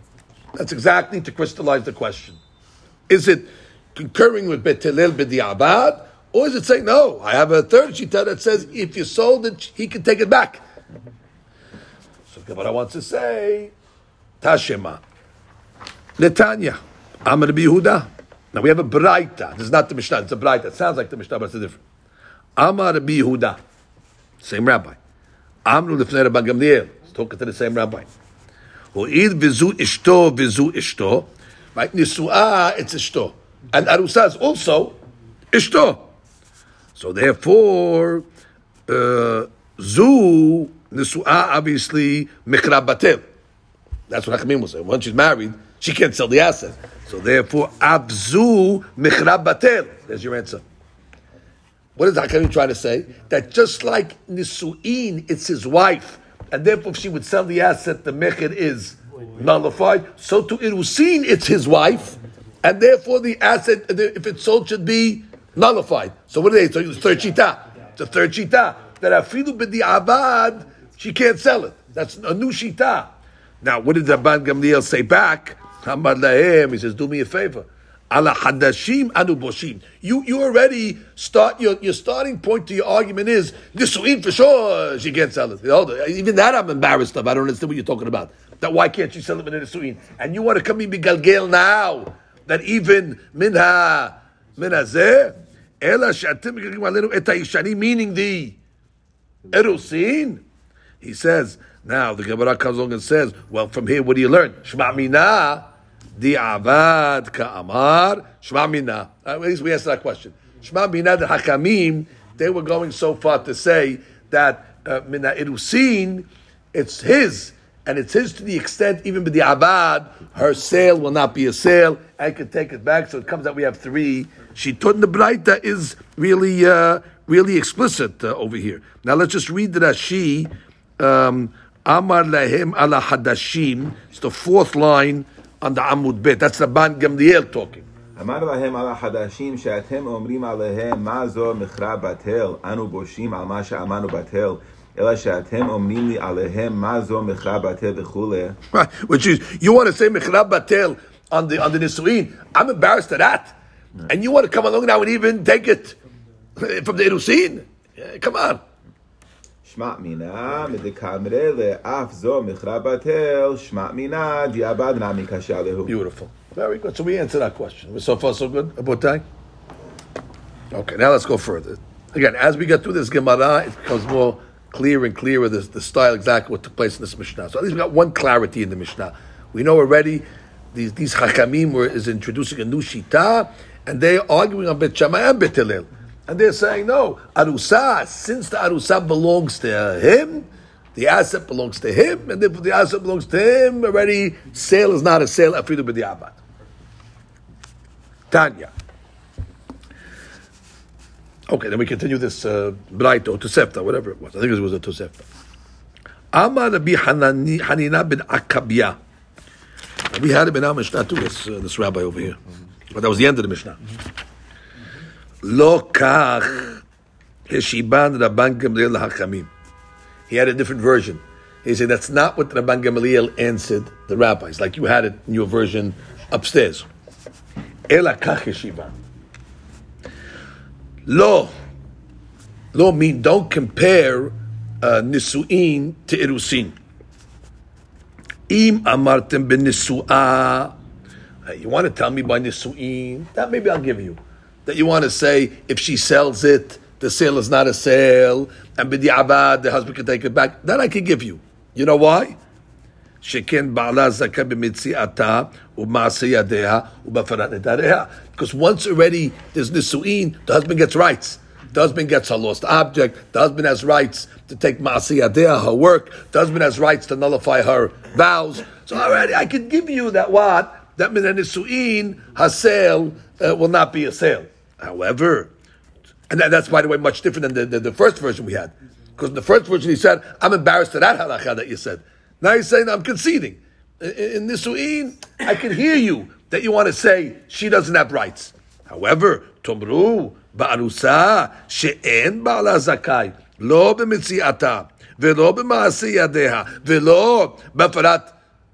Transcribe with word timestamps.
That's 0.56 0.72
exactly 0.72 1.22
to 1.22 1.32
crystallize 1.32 1.84
the 1.84 1.94
question. 1.94 2.36
Is 3.10 3.28
it 3.28 3.46
concurring 3.94 4.48
with 4.50 4.64
Bet 4.64 4.82
Hillel 4.82 5.12
B'di'abad, 5.12 6.04
or 6.38 6.46
is 6.46 6.54
it 6.54 6.66
saying, 6.66 6.86
no, 6.86 7.20
I 7.22 7.32
have 7.32 7.52
a 7.52 7.64
third 7.64 7.96
shita 7.96 8.24
that 8.26 8.40
says 8.40 8.68
if 8.72 8.96
you 8.96 9.06
sold 9.06 9.48
it, 9.48 9.72
he 9.74 9.88
can 9.88 10.04
take 10.04 10.20
it 10.20 10.30
back. 10.30 10.62
So 12.28 12.42
Gemara 12.42 12.72
wants 12.72 12.94
to 12.94 13.02
say, 13.02 13.72
Tashema, 14.40 15.00
Netanya, 16.20 16.78
Amr 17.26 17.48
Yehuda. 17.48 18.06
Now 18.54 18.62
we 18.62 18.70
have 18.70 18.78
a 18.78 18.84
Braita. 18.84 19.58
This 19.58 19.66
is 19.66 19.72
not 19.72 19.90
the 19.90 19.96
Mishnah, 19.96 20.20
it's 20.20 20.32
a 20.32 20.36
Braita. 20.36 20.66
It 20.66 20.76
sounds 20.76 20.96
like 20.98 21.10
the 21.10 21.18
Mishnah, 21.18 21.40
but 21.40 21.46
it's 21.46 21.56
different. 21.56 21.84
Amar 22.56 22.94
Yehuda, 22.94 23.60
same 24.40 24.68
rabbi. 24.68 24.94
Amru 25.66 25.98
Lefner 25.98 26.30
Rabban 26.30 26.46
Gamliel, 26.46 26.88
talking 27.16 27.40
to 27.40 27.46
the 27.46 27.54
same 27.54 27.74
rabbi. 27.74 28.04
Ho'id 28.94 29.32
vizu 29.42 29.72
ishto 29.72 30.30
vizu 30.38 30.72
ishto. 30.72 31.26
Right, 31.74 31.92
Nisua, 31.94 32.78
it's 32.78 32.94
ishto. 32.94 33.34
And 33.74 33.88
Arusa 33.88 34.28
is 34.28 34.36
also 34.36 34.94
ishto. 35.52 36.04
So 36.98 37.14
therefore, 37.14 38.24
uh, 38.90 39.46
zu 39.80 40.72
nisuah 40.92 41.54
obviously 41.54 42.28
mikra 42.48 42.84
batel. 42.84 43.22
That's 44.10 44.26
what 44.26 44.40
Hakamim 44.40 44.62
will 44.62 44.68
say. 44.68 44.82
Once 44.82 45.04
she's 45.04 45.14
married, 45.14 45.54
she 45.80 45.94
can't 45.94 46.16
sell 46.16 46.28
the 46.28 46.40
asset. 46.40 46.76
So 47.06 47.20
therefore, 47.20 47.70
abzu 47.78 48.84
mikra 48.98 49.44
batel. 49.46 49.88
There's 50.08 50.24
your 50.24 50.36
answer. 50.36 50.60
What 51.94 52.10
is 52.10 52.16
Hakamim 52.16 52.52
trying 52.52 52.70
to 52.70 52.76
say? 52.76 53.06
That 53.30 53.52
just 53.52 53.84
like 53.84 54.18
nisuin, 54.26 55.30
it's 55.30 55.46
his 55.46 55.68
wife, 55.68 56.18
and 56.52 56.66
therefore 56.66 56.94
if 56.94 56.98
she 56.98 57.10
would 57.10 57.26
sell 57.26 57.46
the 57.46 57.62
asset, 57.62 58.06
the 58.06 58.12
mechir 58.12 58.52
is 58.52 58.96
nullified. 59.40 60.04
So 60.16 60.42
to 60.42 60.58
irusin, 60.58 61.26
it's 61.26 61.46
his 61.46 61.68
wife, 61.68 62.18
and 62.64 62.82
therefore 62.82 63.20
the 63.20 63.40
asset, 63.40 63.86
if 63.88 64.26
it's 64.26 64.42
sold, 64.42 64.68
should 64.70 64.84
be 64.84 65.26
nullified. 65.58 66.14
So 66.28 66.42
what 66.42 66.54
are 66.54 66.56
they? 66.56 66.72
So 66.72 66.80
it's 66.80 67.00
third 67.00 67.20
shita. 67.20 68.00
A 68.00 68.06
third 68.06 68.32
shita. 68.32 68.76
That 69.02 69.26
afilu 69.26 69.58
b'di 69.58 69.82
abad, 69.84 70.66
she 70.96 71.12
can't 71.12 71.40
sell 71.40 71.66
it. 71.66 71.74
That's 71.94 72.18
a 72.18 72.34
new 72.34 72.52
shita. 72.52 73.08
Now, 73.62 73.80
what 73.80 73.96
did 73.96 74.06
Rabban 74.06 74.46
Gamliel 74.46 74.84
say 74.84 75.02
back? 75.02 75.58
He 75.84 76.78
says, 76.78 76.94
do 76.94 77.08
me 77.08 77.22
a 77.22 77.26
favor. 77.26 77.66
Ala 78.12 78.34
hadashim 78.34 79.12
anu 79.16 79.36
boshim. 79.36 79.82
You 80.00 80.24
you 80.24 80.42
already 80.42 80.98
start 81.16 81.60
your 81.60 81.78
your 81.82 81.92
starting 81.92 82.40
point 82.40 82.68
to 82.68 82.74
your 82.74 82.86
argument 82.86 83.28
is 83.28 83.52
nisuin 83.76 84.24
for 84.24 84.32
sure 84.32 84.98
she 84.98 85.12
can't 85.12 85.34
sell 85.34 85.52
it. 85.52 86.10
Even 86.10 86.38
that 86.38 86.56
I'm 86.56 86.70
embarrassed 86.70 87.18
of. 87.18 87.28
I 87.28 87.34
don't 87.34 87.44
understand 87.44 87.70
what 87.70 87.76
you're 87.76 87.84
talking 87.84 88.08
about. 88.08 88.32
That 88.62 88.72
why 88.72 88.88
can't 88.88 89.12
she 89.12 89.20
sell 89.22 89.40
it 89.42 89.48
in 89.48 89.56
a 89.56 89.60
nisuin? 89.60 89.98
And 90.20 90.34
you 90.34 90.42
want 90.42 90.58
to 90.58 90.64
come 90.64 90.80
in 90.80 90.90
bigalgel 90.90 91.50
now 91.50 92.16
that 92.46 92.62
even 92.62 93.20
minha 93.34 94.22
minha 94.56 94.84
zeh 94.84 95.36
ela 95.82 96.14
she'atim 96.14 96.58
et 96.58 97.28
ha'ishani 97.28 97.76
meaning 97.76 98.14
the 98.14 98.54
erusin. 99.50 100.44
He 101.00 101.14
says 101.14 101.58
now 101.84 102.14
the 102.14 102.24
Gemara 102.24 102.56
comes 102.58 102.78
along 102.78 102.94
and 102.94 103.02
says, 103.02 103.34
well, 103.50 103.68
from 103.68 103.88
here 103.88 104.04
what 104.04 104.16
do 104.16 104.22
you 104.22 104.30
learn? 104.30 104.54
Shma 104.64 104.96
mina. 104.96 105.66
Di 106.20 106.34
avad 106.34 107.32
ka'amar 107.32 108.26
shma 108.42 108.70
mina. 108.70 109.12
At 109.26 109.40
least 109.40 109.62
we 109.62 109.72
asked 109.72 109.86
that 109.86 110.02
question. 110.02 110.34
Shma 110.62 110.92
mina 110.92 111.16
the 111.18 111.28
hakamim. 111.28 112.06
They 112.38 112.50
were 112.50 112.64
going 112.64 112.92
so 112.92 113.16
far 113.16 113.44
to 113.44 113.56
say 113.56 114.00
that 114.30 114.66
uh, 114.86 115.02
mina 115.08 115.34
irusin, 115.38 116.26
it's 116.74 117.02
his, 117.02 117.54
and 117.86 117.98
it's 117.98 118.14
his 118.14 118.34
to 118.34 118.44
the 118.44 118.56
extent 118.56 119.02
even 119.06 119.24
with 119.24 119.34
the 119.34 119.40
abad, 119.40 120.08
her 120.34 120.54
sale 120.54 121.00
will 121.00 121.12
not 121.12 121.34
be 121.34 121.46
a 121.46 121.54
sale. 121.54 121.98
I 122.20 122.32
can 122.32 122.50
take 122.50 122.74
it 122.74 122.84
back. 122.84 123.10
So 123.10 123.20
it 123.20 123.28
comes 123.28 123.48
out 123.48 123.56
we 123.56 123.64
have 123.64 123.78
three. 123.78 124.28
She 124.57 124.73
taught 124.73 125.01
the 125.01 125.09
Braita 125.09 125.65
is 125.65 125.97
really 126.17 126.67
uh, 126.67 127.01
really 127.27 127.57
explicit 127.57 128.23
uh, 128.23 128.35
over 128.37 128.57
here. 128.57 128.83
Now 129.05 129.15
let's 129.15 129.33
just 129.33 129.49
read 129.49 129.73
the 129.73 129.81
Rashi. 129.81 130.51
Um, 131.01 131.55
Amar 131.85 132.25
lahem 132.25 132.77
ala 132.77 133.01
hadashim. 133.01 133.95
It's 134.11 134.21
the 134.21 134.31
fourth 134.31 134.77
line 134.77 135.25
on 135.61 135.75
the 135.75 135.81
Amud 135.81 136.23
Bet. 136.23 136.39
That's 136.39 136.59
the 136.59 136.67
Ban 136.67 137.01
Gamliel 137.01 137.51
talking. 137.51 137.85
אמר 138.21 138.45
להם 138.45 138.77
על 138.77 138.89
החדשים 138.89 139.59
שאתם 139.59 140.07
אומרים 140.07 140.45
עליהם 140.45 141.05
מה 141.05 141.29
זו 141.29 141.55
מכרה 141.55 141.97
בטל, 141.97 142.47
אנו 142.65 142.89
בושים 142.89 143.35
על 143.35 143.45
מה 143.45 143.65
שאמרנו 143.65 144.09
בטל, 144.09 144.51
אלא 144.99 145.17
שאתם 145.17 145.69
אומרים 145.69 146.09
לי 146.09 146.19
עליהם 146.19 146.81
מה 146.81 147.01
זו 147.01 147.23
מכרה 147.23 147.59
בטל 147.59 147.93
וכולי. 147.97 148.43
Right, 148.73 148.91
which 149.09 149.27
is 149.27 149.41
you 149.61 149.73
want 149.73 149.87
to 149.87 149.93
say 149.93 150.09
Mechrab 150.09 150.51
Batel 150.51 150.97
on 151.33 151.49
the 151.49 151.59
on 151.59 151.73
the 151.73 151.79
Nisuin. 151.79 152.33
I'm 152.55 152.71
embarrassed 152.71 153.11
of 153.13 153.19
that, 153.19 153.55
And 154.10 154.24
you 154.24 154.32
want 154.32 154.46
to 154.46 154.50
come 154.52 154.66
along 154.66 154.86
now 154.86 155.02
and 155.02 155.10
even 155.10 155.44
take 155.44 155.68
it 155.68 155.96
from 156.56 156.98
the 156.98 157.04
Irusin? 157.04 157.66
Come 158.22 158.36
on. 158.36 158.62
Beautiful. 165.86 166.32
Very 166.56 166.80
good. 166.80 166.98
So 166.98 167.04
we 167.04 167.18
answered 167.20 167.40
that 167.40 167.54
question. 167.54 167.94
We're 167.94 168.00
so 168.00 168.16
far 168.18 168.34
so 168.34 168.50
good, 168.50 168.70
Abotai? 168.76 169.22
Okay, 170.74 170.96
now 170.96 171.12
let's 171.12 171.26
go 171.26 171.38
further. 171.38 171.78
Again, 172.14 172.36
as 172.36 172.58
we 172.58 172.66
get 172.66 172.82
through 172.84 172.94
this 172.94 173.10
Gemara, 173.10 173.66
it 173.68 173.76
becomes 173.84 174.06
more 174.08 174.40
clear 174.72 175.06
and 175.06 175.16
clearer 175.16 175.48
the, 175.50 175.60
the 175.60 175.82
style 175.82 176.14
exactly 176.14 176.52
what 176.52 176.64
took 176.64 176.76
place 176.76 176.96
in 176.98 177.02
this 177.02 177.18
Mishnah. 177.18 177.50
So 177.50 177.60
at 177.60 177.64
least 177.64 177.76
we 177.76 177.80
got 177.80 177.92
one 177.92 178.12
clarity 178.12 178.64
in 178.64 178.70
the 178.70 178.76
Mishnah. 178.76 179.16
We 179.54 179.64
know 179.64 179.78
already 179.78 180.24
these, 180.74 180.94
these 180.94 181.14
Hakamim 181.16 181.90
is 181.90 182.08
introducing 182.08 182.60
a 182.60 182.66
new 182.66 182.82
Shita, 182.82 183.52
and 183.88 184.02
they're 184.02 184.30
arguing 184.30 184.68
on 184.68 184.78
Bet 184.78 184.96
Shammai 184.96 185.22
and 185.22 185.40
Bet 185.40 185.56
Hillel. 185.56 185.88
And 186.28 186.38
they're 186.38 186.52
saying, 186.52 186.88
no, 186.88 187.20
Arusa, 187.36 188.06
since 188.06 188.50
the 188.50 188.58
Arusa 188.58 189.06
belongs 189.08 189.60
to 189.60 190.00
him, 190.00 190.46
the 190.94 191.08
asset 191.08 191.48
belongs 191.48 191.80
to 191.80 191.94
him, 191.94 192.30
and 192.30 192.44
if 192.44 192.62
the 192.62 192.74
asset 192.74 193.04
belongs 193.04 193.26
to 193.28 193.40
him, 193.40 193.86
already 193.86 194.36
sale 194.52 194.94
is 194.94 195.02
not 195.02 195.22
a 195.22 195.28
sale, 195.28 195.54
afidu 195.54 195.90
b'di'abad. 195.90 196.34
Tanya. 198.30 198.72
Okay, 201.50 201.70
then 201.70 201.80
we 201.80 201.86
continue 201.86 202.18
this 202.18 202.44
uh, 202.44 202.74
or 202.92 203.00
Tosefta, 203.00 203.82
whatever 203.82 204.12
it 204.12 204.22
was. 204.22 204.36
I 204.36 204.42
think 204.42 204.52
it 204.52 204.60
was 204.60 204.74
a 204.74 204.80
Tosefta. 204.82 205.24
Amar 206.34 206.72
Rabbi 206.72 206.94
Hanina 206.94 208.10
bin 208.10 208.20
Akabia. 208.20 208.98
We 210.22 210.32
had 210.32 210.50
him 210.50 210.58
in 210.58 210.64
our 210.66 210.74
Mishnah 210.74 211.06
too, 211.06 211.16
this, 211.16 211.48
uh, 211.48 211.60
this 211.60 211.80
rabbi 211.80 212.02
over 212.02 212.20
here. 212.20 212.36
But 212.94 213.02
that 213.02 213.10
was 213.10 213.18
the 213.18 213.28
end 213.28 213.38
of 213.40 213.44
the 213.44 213.50
Mishnah. 213.50 213.78
Lo 215.44 215.82
kach 215.82 216.84
heshiban 217.46 218.18
Rabban 218.18 218.60
Gamliel 218.60 218.98
hachamim. 218.98 219.48
He 220.30 220.36
had 220.36 220.48
a 220.48 220.54
different 220.54 220.82
version. 220.82 221.20
He 221.64 221.76
said 221.76 221.90
that's 221.90 222.10
not 222.10 222.38
what 222.38 222.50
Rabban 222.50 222.82
Gamaliel 222.82 223.30
answered 223.38 223.90
the 224.08 224.16
rabbis, 224.16 224.62
like 224.62 224.78
you 224.78 224.86
had 224.86 225.04
it 225.04 225.14
in 225.28 225.34
your 225.34 225.46
version 225.46 225.94
upstairs. 226.32 226.86
Ela 227.90 228.16
kach 228.16 228.44
heshiban. 228.48 228.92
Lo. 231.06 231.50
Lo 232.74 232.92
mean 232.92 233.22
don't 233.22 233.50
compare 233.50 234.28
uh, 234.82 235.02
nisuin 235.04 235.96
to 236.08 236.18
irusin. 236.18 236.72
Im 238.50 238.84
amartem 238.84 239.48
ben 239.48 239.66
nisuah. 239.66 240.77
You 241.59 241.69
want 241.69 241.85
to 241.87 241.91
tell 241.91 242.11
me 242.11 242.23
by 242.23 242.39
nisuin? 242.39 243.27
That 243.35 243.51
maybe 243.51 243.69
I'll 243.69 243.81
give 243.81 244.01
you. 244.01 244.17
That 244.65 244.77
you 244.77 244.87
want 244.87 245.05
to 245.05 245.11
say 245.11 245.53
if 245.69 245.79
she 245.79 245.97
sells 245.97 246.45
it, 246.45 246.79
the 247.01 247.11
sale 247.11 247.37
is 247.39 247.51
not 247.51 247.67
a 247.67 247.75
sale, 247.75 248.49
and 248.79 248.93
b'di'abad, 248.93 249.63
the 249.63 249.73
husband 249.73 249.97
can 249.97 250.07
take 250.07 250.25
it 250.25 250.33
back. 250.33 250.63
That 250.63 250.81
I 250.81 250.87
can 250.87 251.03
give 251.05 251.23
you. 251.23 251.41
You 251.75 251.85
know 251.85 251.97
why? 251.97 252.37
שכן 253.23 253.75
בעלה 253.75 254.11
זכה 254.11 254.45
במציאתה 254.45 255.43
ובמעשה 255.79 256.27
ידיה 256.27 256.81
ובהפרת 257.07 257.51
נדריה. 257.51 258.05
Because 258.33 258.55
once 258.55 258.87
already 258.87 259.33
there's 259.55 259.71
nisu'in, 259.71 260.35
the 260.47 260.53
husband 260.53 260.79
gets 260.79 260.97
rights. 260.97 261.39
The 261.73 261.81
husband 261.81 262.09
gets 262.09 262.29
her 262.29 262.37
lost 262.37 262.65
object. 262.65 263.33
The 263.33 263.41
husband 263.41 263.67
has 263.67 263.85
rights 263.85 264.27
to 264.49 264.57
take 264.57 264.79
ma'asi 264.79 265.23
yadea, 265.23 265.65
her 265.65 265.73
work. 265.73 266.13
The 266.33 266.41
husband 266.41 266.63
has 266.63 266.79
rights 266.79 267.07
to 267.07 267.17
nullify 267.17 267.63
her 267.63 267.93
vows. 268.17 268.63
So 268.85 268.97
already 268.97 269.35
I 269.35 269.47
could 269.47 269.71
give 269.71 269.89
you 269.89 270.11
that 270.11 270.31
what? 270.31 270.75
that 270.98 271.14
min 271.14 271.24
nisu'in, 271.24 272.20
sale 272.52 273.14
uh, 273.44 273.56
will 273.56 273.68
not 273.68 273.94
be 273.94 274.06
a 274.06 274.12
sale. 274.12 274.46
However, 274.78 275.50
and 276.30 276.40
that, 276.40 276.52
that's 276.52 276.68
by 276.68 276.82
the 276.82 276.88
way 276.88 276.98
much 276.98 277.22
different 277.22 277.54
than 277.54 277.54
the, 277.54 277.66
the, 277.66 277.92
the 277.92 277.94
first 277.94 278.20
version 278.20 278.46
we 278.46 278.54
had. 278.54 278.72
Because 279.16 279.30
in 279.30 279.36
the 279.36 279.42
first 279.42 279.66
version 279.66 279.90
he 279.90 279.96
said, 279.96 280.22
I'm 280.42 280.54
embarrassed 280.54 280.92
to 280.92 281.00
that 281.00 281.20
halacha 281.20 281.56
that 281.56 281.68
you 281.68 281.78
said. 281.78 282.04
Now 282.42 282.56
he's 282.56 282.68
saying, 282.68 282.90
I'm 282.90 283.02
conceding. 283.04 283.62
In, 284.02 284.12
in 284.12 284.48
Nisu'in, 284.48 285.24
I 285.40 285.56
can 285.56 285.74
hear 285.74 285.96
you 285.96 286.32
that 286.50 286.62
you 286.62 286.72
want 286.72 286.88
to 286.88 286.94
say 286.94 287.38
she 287.48 287.70
doesn't 287.70 287.96
have 287.96 288.12
rights. 288.12 288.54
However, 288.86 289.46
Tomru, 289.64 290.36
Ba'arusa, 290.56 291.52
she'en 291.68 292.44
ba'ala 292.44 292.78
zakai, 292.78 293.34
lo 293.60 293.94
b'metziata, 293.96 294.90
velo 295.18 295.54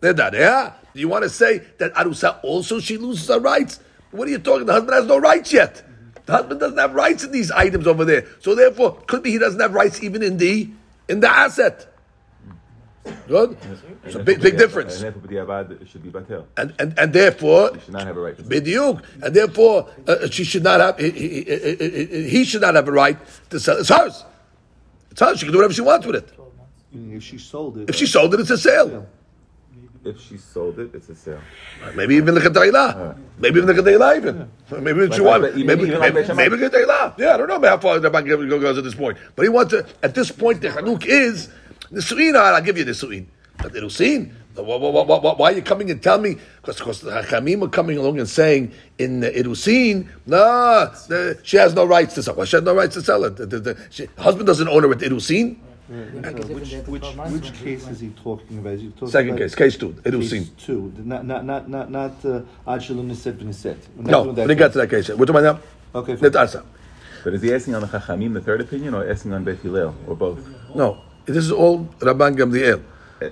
nedareha. 0.02 0.74
Do 0.94 1.00
you 1.00 1.08
want 1.08 1.24
to 1.24 1.30
say 1.30 1.62
that 1.80 1.94
Arusa 1.96 2.40
also 2.44 2.80
she 2.80 2.98
loses 2.98 3.28
her 3.28 3.40
rights? 3.40 3.80
What 4.12 4.28
are 4.28 4.32
you 4.32 4.38
talking? 4.38 4.68
The 4.68 4.74
husband 4.74 4.94
has 4.94 5.06
no 5.06 5.18
rights 5.18 5.52
yet. 5.52 5.84
The 6.26 6.34
husband 6.34 6.60
doesn't 6.60 6.78
have 6.78 6.94
rights 6.94 7.24
in 7.24 7.32
these 7.32 7.52
items 7.52 7.88
over 7.88 8.06
there. 8.06 8.26
So 8.40 8.56
therefore, 8.56 9.02
could 9.08 9.24
be 9.24 9.32
he 9.32 9.40
doesn't 9.40 9.60
have 9.60 9.74
rights 9.74 10.04
even 10.04 10.22
in 10.22 10.38
the 10.38 10.70
in 11.10 11.20
the 11.20 11.30
asset. 11.30 11.90
Good. 13.28 13.58
It's 14.06 14.16
a 14.16 14.24
big, 14.24 14.42
big 14.42 14.58
difference. 14.58 15.02
And 15.02 15.04
therefore, 15.04 15.22
b'diavad, 15.22 15.82
it 15.82 15.90
should 15.90 16.04
be 16.04 16.10
batel. 16.10 16.46
And 16.56 16.74
and, 16.80 16.98
and 16.98 17.12
therefore, 17.12 17.72
You 17.74 17.80
should 17.82 17.94
not 17.94 18.08
have 18.08 18.16
a 18.16 18.22
right 18.22 18.38
to 18.38 18.44
Bidyuk, 18.44 19.04
and 19.22 19.36
therefore 19.36 19.90
uh, 20.08 20.12
uh, 20.12 20.28
she 20.30 20.44
should 20.44 20.64
not 20.64 20.80
have. 20.80 21.00
He, 21.00 21.12
he, 21.12 21.44
he, 21.44 22.30
he 22.30 22.44
should 22.46 22.62
not 22.62 22.76
have 22.76 22.88
a 22.88 22.92
right 22.92 23.18
to 23.50 23.60
sell. 23.60 23.78
It's 23.78 23.90
hers. 23.90 24.24
It's 25.12 25.20
hers. 25.20 25.40
She 25.40 25.46
can 25.46 25.52
do 25.52 25.58
whatever 25.58 25.74
she 25.74 25.82
wants 25.82 26.06
with 26.06 26.16
it. 26.16 26.32
Mm, 26.96 27.18
if 27.18 27.24
she 27.24 27.38
sold 27.38 27.78
it. 27.80 27.90
If 27.90 27.96
she 27.96 28.06
uh, 28.06 28.08
sold 28.08 28.34
it, 28.36 28.40
it's 28.40 28.52
a 28.52 28.58
sale. 28.58 29.08
If 30.06 30.20
she 30.20 30.38
sold 30.38 30.80
it, 30.80 30.94
it's 30.94 31.08
a 31.08 31.16
sale. 31.16 31.40
Maybe 31.96 32.16
even 32.16 32.36
the 32.36 32.42
Kedayla. 32.42 33.16
Maybe 33.40 33.60
even 33.60 33.74
the 33.74 33.82
Kedayla 33.82 34.18
even. 34.18 34.50
Maybe 34.84 35.02
she 35.14 35.22
Like- 35.22 35.22
wants. 35.22 35.56
like- 35.56 35.66
Maybe 35.66 35.86
maybe, 35.86 36.34
maybe. 36.36 36.58
Yeah, 37.18 37.34
I 37.34 37.38
don't 37.38 37.48
know 37.48 37.70
how 37.70 37.78
far 37.78 38.00
the 38.00 38.10
bank 38.10 38.28
goes 38.28 38.78
at 38.78 38.84
this 38.84 38.96
point. 38.96 39.18
But 39.36 39.44
he 39.44 39.50
wants 39.50 39.72
to. 39.74 39.86
At 40.02 40.14
this 40.14 40.30
point, 40.32 40.60
the 40.62 40.70
Hanuk 40.70 41.06
is 41.06 41.48
Nisuin. 41.92 42.36
I'll 42.36 42.62
give 42.62 42.78
you 42.78 42.86
Nisuin. 42.86 43.28
But 43.58 43.72
the 43.72 43.80
Nusin. 43.80 44.32
Why, 44.56 44.78
why, 44.78 45.04
why, 45.04 45.34
why, 45.34 45.52
are 45.52 45.56
you 45.56 45.64
coming 45.64 45.90
and 45.90 46.02
tell 46.04 46.20
me? 46.20 46.38
Because 46.62 46.78
because 46.78 47.02
the 47.02 47.10
Hakamim 47.10 47.64
are 47.64 47.70
coming 47.70 47.98
along 47.98 48.20
and 48.20 48.30
saying 48.30 48.72
in 49.00 49.22
the 49.22 49.32
Irusin, 49.32 50.08
no, 50.28 50.92
the, 51.08 51.40
she 51.42 51.58
has 51.58 51.74
no 51.74 51.86
rights 51.86 52.14
to 52.16 52.24
sell. 52.24 52.36
Well, 52.36 52.46
she 52.46 52.58
has 52.58 52.64
no 52.64 52.76
rights 52.76 52.94
to 52.94 53.02
sell 53.02 53.24
it. 53.24 53.38
The, 53.38 53.48
the, 53.48 53.60
the, 53.60 53.88
she, 53.90 54.06
husband 54.18 54.46
doesn't 54.46 54.68
own 54.68 54.84
her 54.84 54.88
with 54.90 55.02
Irusin. 55.02 55.58
Which, 55.90 56.72
which, 56.88 57.04
which 57.04 57.54
case 57.56 57.88
is 57.90 58.00
he 58.00 58.10
talking 58.12 58.60
about? 58.60 58.78
He 58.78 58.90
talking 58.92 59.08
Second 59.10 59.30
about 59.32 59.40
case, 59.40 59.56
case 59.56 59.78
two, 59.78 59.92
Case 59.94 60.14
Irusin. 60.14 60.58
two. 60.58 60.94
Not, 61.00 61.26
not, 61.26 61.44
not, 61.46 61.68
not, 61.70 61.92
not, 61.92 62.26
uh, 62.26 62.42
Ad 62.66 62.82
Shalom 62.82 63.10
Niset 63.10 63.34
V'Niset. 63.34 63.78
No, 63.98 64.24
doing 64.24 64.28
we 64.30 64.36
that 64.36 64.48
didn't 64.48 64.58
get 64.60 64.66
case. 64.68 64.72
to 64.74 64.78
that 64.80 64.90
case 64.90 65.10
yet. 65.10 65.18
We're 65.18 65.26
talking 65.26 65.42
about 65.46 65.62
now. 65.94 66.00
Okay, 66.00 66.16
fine. 66.16 66.32
Netasa. 66.32 66.64
But 67.26 67.34
is 67.34 67.42
he 67.42 67.54
asking 67.54 67.76
on 67.76 67.82
the 67.82 67.88
Chachamim, 67.88 68.34
the 68.34 68.40
third 68.42 68.62
opinion, 68.62 68.94
or 68.94 69.10
asking 69.10 69.34
on 69.34 69.44
Bet 69.44 69.58
Hillel, 69.60 69.94
or 70.08 70.16
both? 70.16 70.40
No, 70.74 71.02
this 71.26 71.36
is 71.38 71.52
all 71.52 71.86
Rabban 72.00 72.38
Gamliel. 72.38 72.82
Eh, 73.22 73.30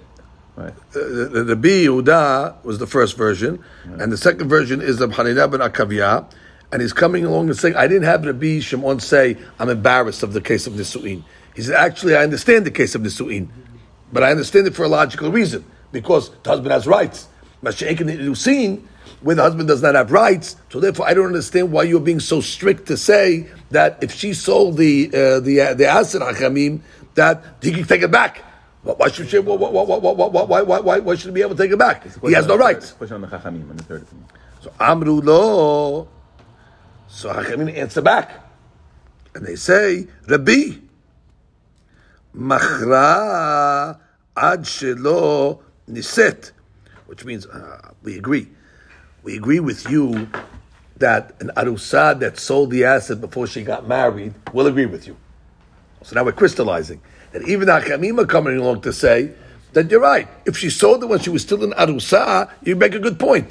Right. 0.58 0.74
the, 0.92 1.00
the, 1.32 1.44
the 1.46 1.56
B 1.56 1.86
Yehuda 1.86 2.62
was 2.66 2.78
the 2.80 2.86
first 2.88 3.16
version, 3.16 3.64
and 3.86 4.12
the 4.12 4.18
second 4.18 4.50
version 4.50 4.82
is 4.82 4.98
the 4.98 5.08
Hanina 5.08 5.50
ben 5.50 5.62
Akavia, 5.62 6.30
and 6.74 6.82
he's 6.82 6.92
coming 6.92 7.24
along 7.24 7.48
and 7.48 7.58
saying, 7.58 7.76
I 7.78 7.88
didn't 7.88 8.04
have 8.04 8.26
Rabbi 8.26 8.60
Shimon 8.60 9.00
say, 9.00 9.38
I'm 9.60 9.70
embarrassed 9.70 10.22
of 10.24 10.34
the 10.34 10.42
case 10.42 10.68
of 10.68 10.74
Nisu'in. 10.74 11.24
He 11.56 11.62
said, 11.62 11.76
actually, 11.76 12.16
I 12.16 12.24
understand 12.24 12.66
the 12.66 12.72
case 12.72 12.96
of 12.96 13.02
Nisu'in, 13.02 13.50
but 14.12 14.24
I 14.24 14.32
understand 14.32 14.68
it 14.68 14.76
for 14.76 14.84
a 14.84 14.88
logical 14.88 15.32
reason, 15.32 15.66
because 15.92 16.30
the 16.44 16.50
husband 16.50 16.72
has 16.72 16.88
rights. 16.88 17.28
Mashiach 17.64 18.82
where 19.22 19.36
the 19.36 19.42
husband 19.42 19.68
does 19.68 19.82
not 19.82 19.96
have 19.96 20.12
rights, 20.12 20.56
so 20.70 20.80
therefore 20.80 21.08
I 21.08 21.14
don't 21.14 21.28
understand 21.28 21.72
why 21.72 21.84
you're 21.84 22.00
being 22.00 22.20
so 22.20 22.42
strict 22.42 22.88
to 22.88 22.98
say 22.98 23.48
that 23.70 24.04
if 24.04 24.14
she 24.14 24.34
sold 24.34 24.78
the 24.78 25.10
uh, 25.10 25.40
the 25.40 25.62
uh, 25.62 25.74
the 25.76 25.86
asset 25.86 26.22
hachamim, 26.22 26.82
that 27.16 27.44
he 27.62 27.72
can 27.72 27.86
take 27.86 28.02
it 28.02 28.12
back. 28.12 28.44
Why 28.84 29.10
should 29.10 29.30
she? 29.30 29.38
Why, 29.38 29.56
why, 29.56 29.70
why, 29.70 30.62
why, 30.62 30.80
why, 30.80 31.00
why 31.00 31.16
should 31.16 31.28
he 31.28 31.34
be 31.34 31.42
able 31.42 31.56
to 31.56 31.62
take 31.64 31.72
it 31.72 31.78
back? 31.78 32.04
He 32.22 32.34
has 32.34 32.48
no 32.48 32.58
rights. 32.58 32.96
So 32.98 33.16
on. 33.16 34.26
So 34.62 34.74
Amru 34.80 35.22
lo. 35.22 36.08
So 37.08 37.32
hachamim 37.32 37.76
answer 37.76 38.02
back, 38.02 38.32
and 39.36 39.46
they 39.46 39.56
say 39.56 40.08
Rabbi 40.28 40.78
machra 42.36 44.00
ad 44.36 44.62
shelo 44.62 45.60
niset, 45.90 46.52
which 47.08 47.26
means 47.26 47.46
uh, 47.46 47.92
we 48.04 48.18
agree. 48.18 48.48
We 49.24 49.38
agree 49.38 49.60
with 49.60 49.90
you 49.90 50.30
that 50.98 51.34
an 51.42 51.52
arusa 51.58 52.20
that 52.20 52.40
sold 52.40 52.72
the 52.72 52.86
asset 52.86 53.20
before 53.20 53.48
she 53.48 53.64
got 53.64 53.88
married 53.88 54.34
will 54.54 54.68
agree 54.68 54.86
with 54.86 55.08
you. 55.08 55.18
So 56.04 56.16
now 56.16 56.24
we're 56.24 56.32
crystallizing 56.32 57.02
that 57.32 57.48
even 57.48 57.68
Hachamim 57.68 58.20
are 58.20 58.26
coming 58.26 58.58
along 58.58 58.82
to 58.82 58.94
say 58.94 59.32
that 59.74 59.90
you're 59.90 60.00
right. 60.00 60.28
If 60.46 60.58
she 60.58 60.70
sold 60.70 61.04
it 61.04 61.08
when 61.08 61.20
she 61.20 61.30
was 61.30 61.42
still 61.44 61.64
in 61.64 61.72
arusa, 61.72 62.52
you 62.64 62.76
make 62.76 62.96
a 62.96 63.00
good 63.00 63.20
point. 63.20 63.50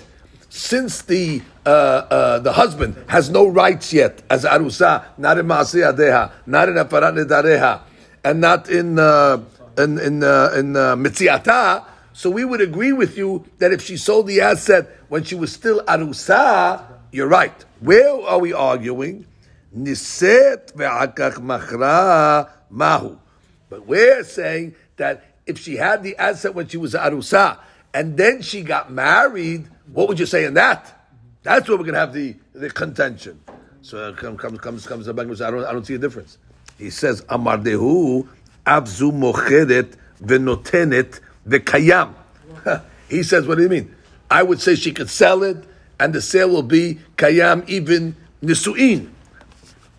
Since 0.48 1.02
the 1.02 1.42
uh, 1.64 1.68
uh, 1.68 2.38
the 2.40 2.52
husband 2.52 2.96
has 3.08 3.30
no 3.30 3.46
rights 3.46 3.92
yet 3.92 4.22
as 4.30 4.44
arusa, 4.44 5.04
not 5.16 5.38
in 5.38 5.46
maaseh 5.46 5.92
adeha, 5.92 6.32
not 6.46 6.68
in 6.68 6.74
nedareha, 6.74 7.82
and 8.24 8.40
not 8.40 8.68
in 8.68 8.98
uh, 8.98 9.42
in 9.78 9.98
in, 9.98 10.22
uh, 10.22 10.52
in 10.56 10.76
uh, 10.76 10.96
mitziata, 10.96 11.84
so 12.12 12.28
we 12.30 12.44
would 12.44 12.60
agree 12.60 12.92
with 12.92 13.16
you 13.16 13.44
that 13.58 13.72
if 13.72 13.82
she 13.82 13.96
sold 13.96 14.26
the 14.26 14.40
asset 14.40 14.88
when 15.08 15.24
she 15.24 15.34
was 15.34 15.52
still 15.52 15.82
arusa, 15.84 16.84
you're 17.12 17.28
right. 17.28 17.64
Where 17.80 18.20
are 18.22 18.38
we 18.38 18.52
arguing? 18.52 19.26
Niset 19.76 20.72
ve'akach 20.74 21.34
machra 21.34 22.50
mahu. 22.70 23.18
But 23.68 23.86
we're 23.86 24.24
saying 24.24 24.74
that 24.96 25.24
if 25.46 25.58
she 25.58 25.76
had 25.76 26.02
the 26.02 26.16
asset 26.16 26.54
when 26.54 26.68
she 26.68 26.76
was 26.76 26.94
arusa 26.94 27.58
and 27.94 28.16
then 28.16 28.42
she 28.42 28.62
got 28.62 28.92
married, 28.92 29.68
what 29.92 30.08
would 30.08 30.18
you 30.18 30.26
say 30.26 30.44
in 30.44 30.54
that? 30.54 30.96
That's 31.42 31.68
where 31.68 31.78
we're 31.78 31.84
going 31.84 31.94
to 31.94 32.00
have 32.00 32.12
the, 32.12 32.36
the 32.52 32.70
contention. 32.70 33.40
So 33.82 34.10
uh, 34.10 34.12
comes 34.12 34.38
comes 34.40 34.60
comes 34.60 34.86
comes 34.86 35.06
the. 35.06 35.46
I 35.46 35.50
don't 35.50 35.64
I 35.64 35.72
don't 35.72 35.86
see 35.86 35.94
a 35.94 35.98
difference. 35.98 36.36
He 36.80 36.88
says, 36.88 37.20
Amardehu 37.22 38.26
Abzu 38.66 39.12
Mocheret 39.12 39.96
Venotenet 40.22 41.20
Vekayam. 41.46 42.14
He 43.10 43.22
says, 43.22 43.46
What 43.46 43.56
do 43.56 43.64
you 43.64 43.68
mean? 43.68 43.94
I 44.30 44.42
would 44.44 44.60
say 44.60 44.76
she 44.76 44.92
could 44.92 45.10
sell 45.10 45.42
it, 45.42 45.56
and 45.98 46.14
the 46.14 46.22
sale 46.22 46.48
will 46.48 46.62
be 46.62 47.00
Kayam 47.16 47.68
even 47.68 48.14
Nisuin. 48.42 49.10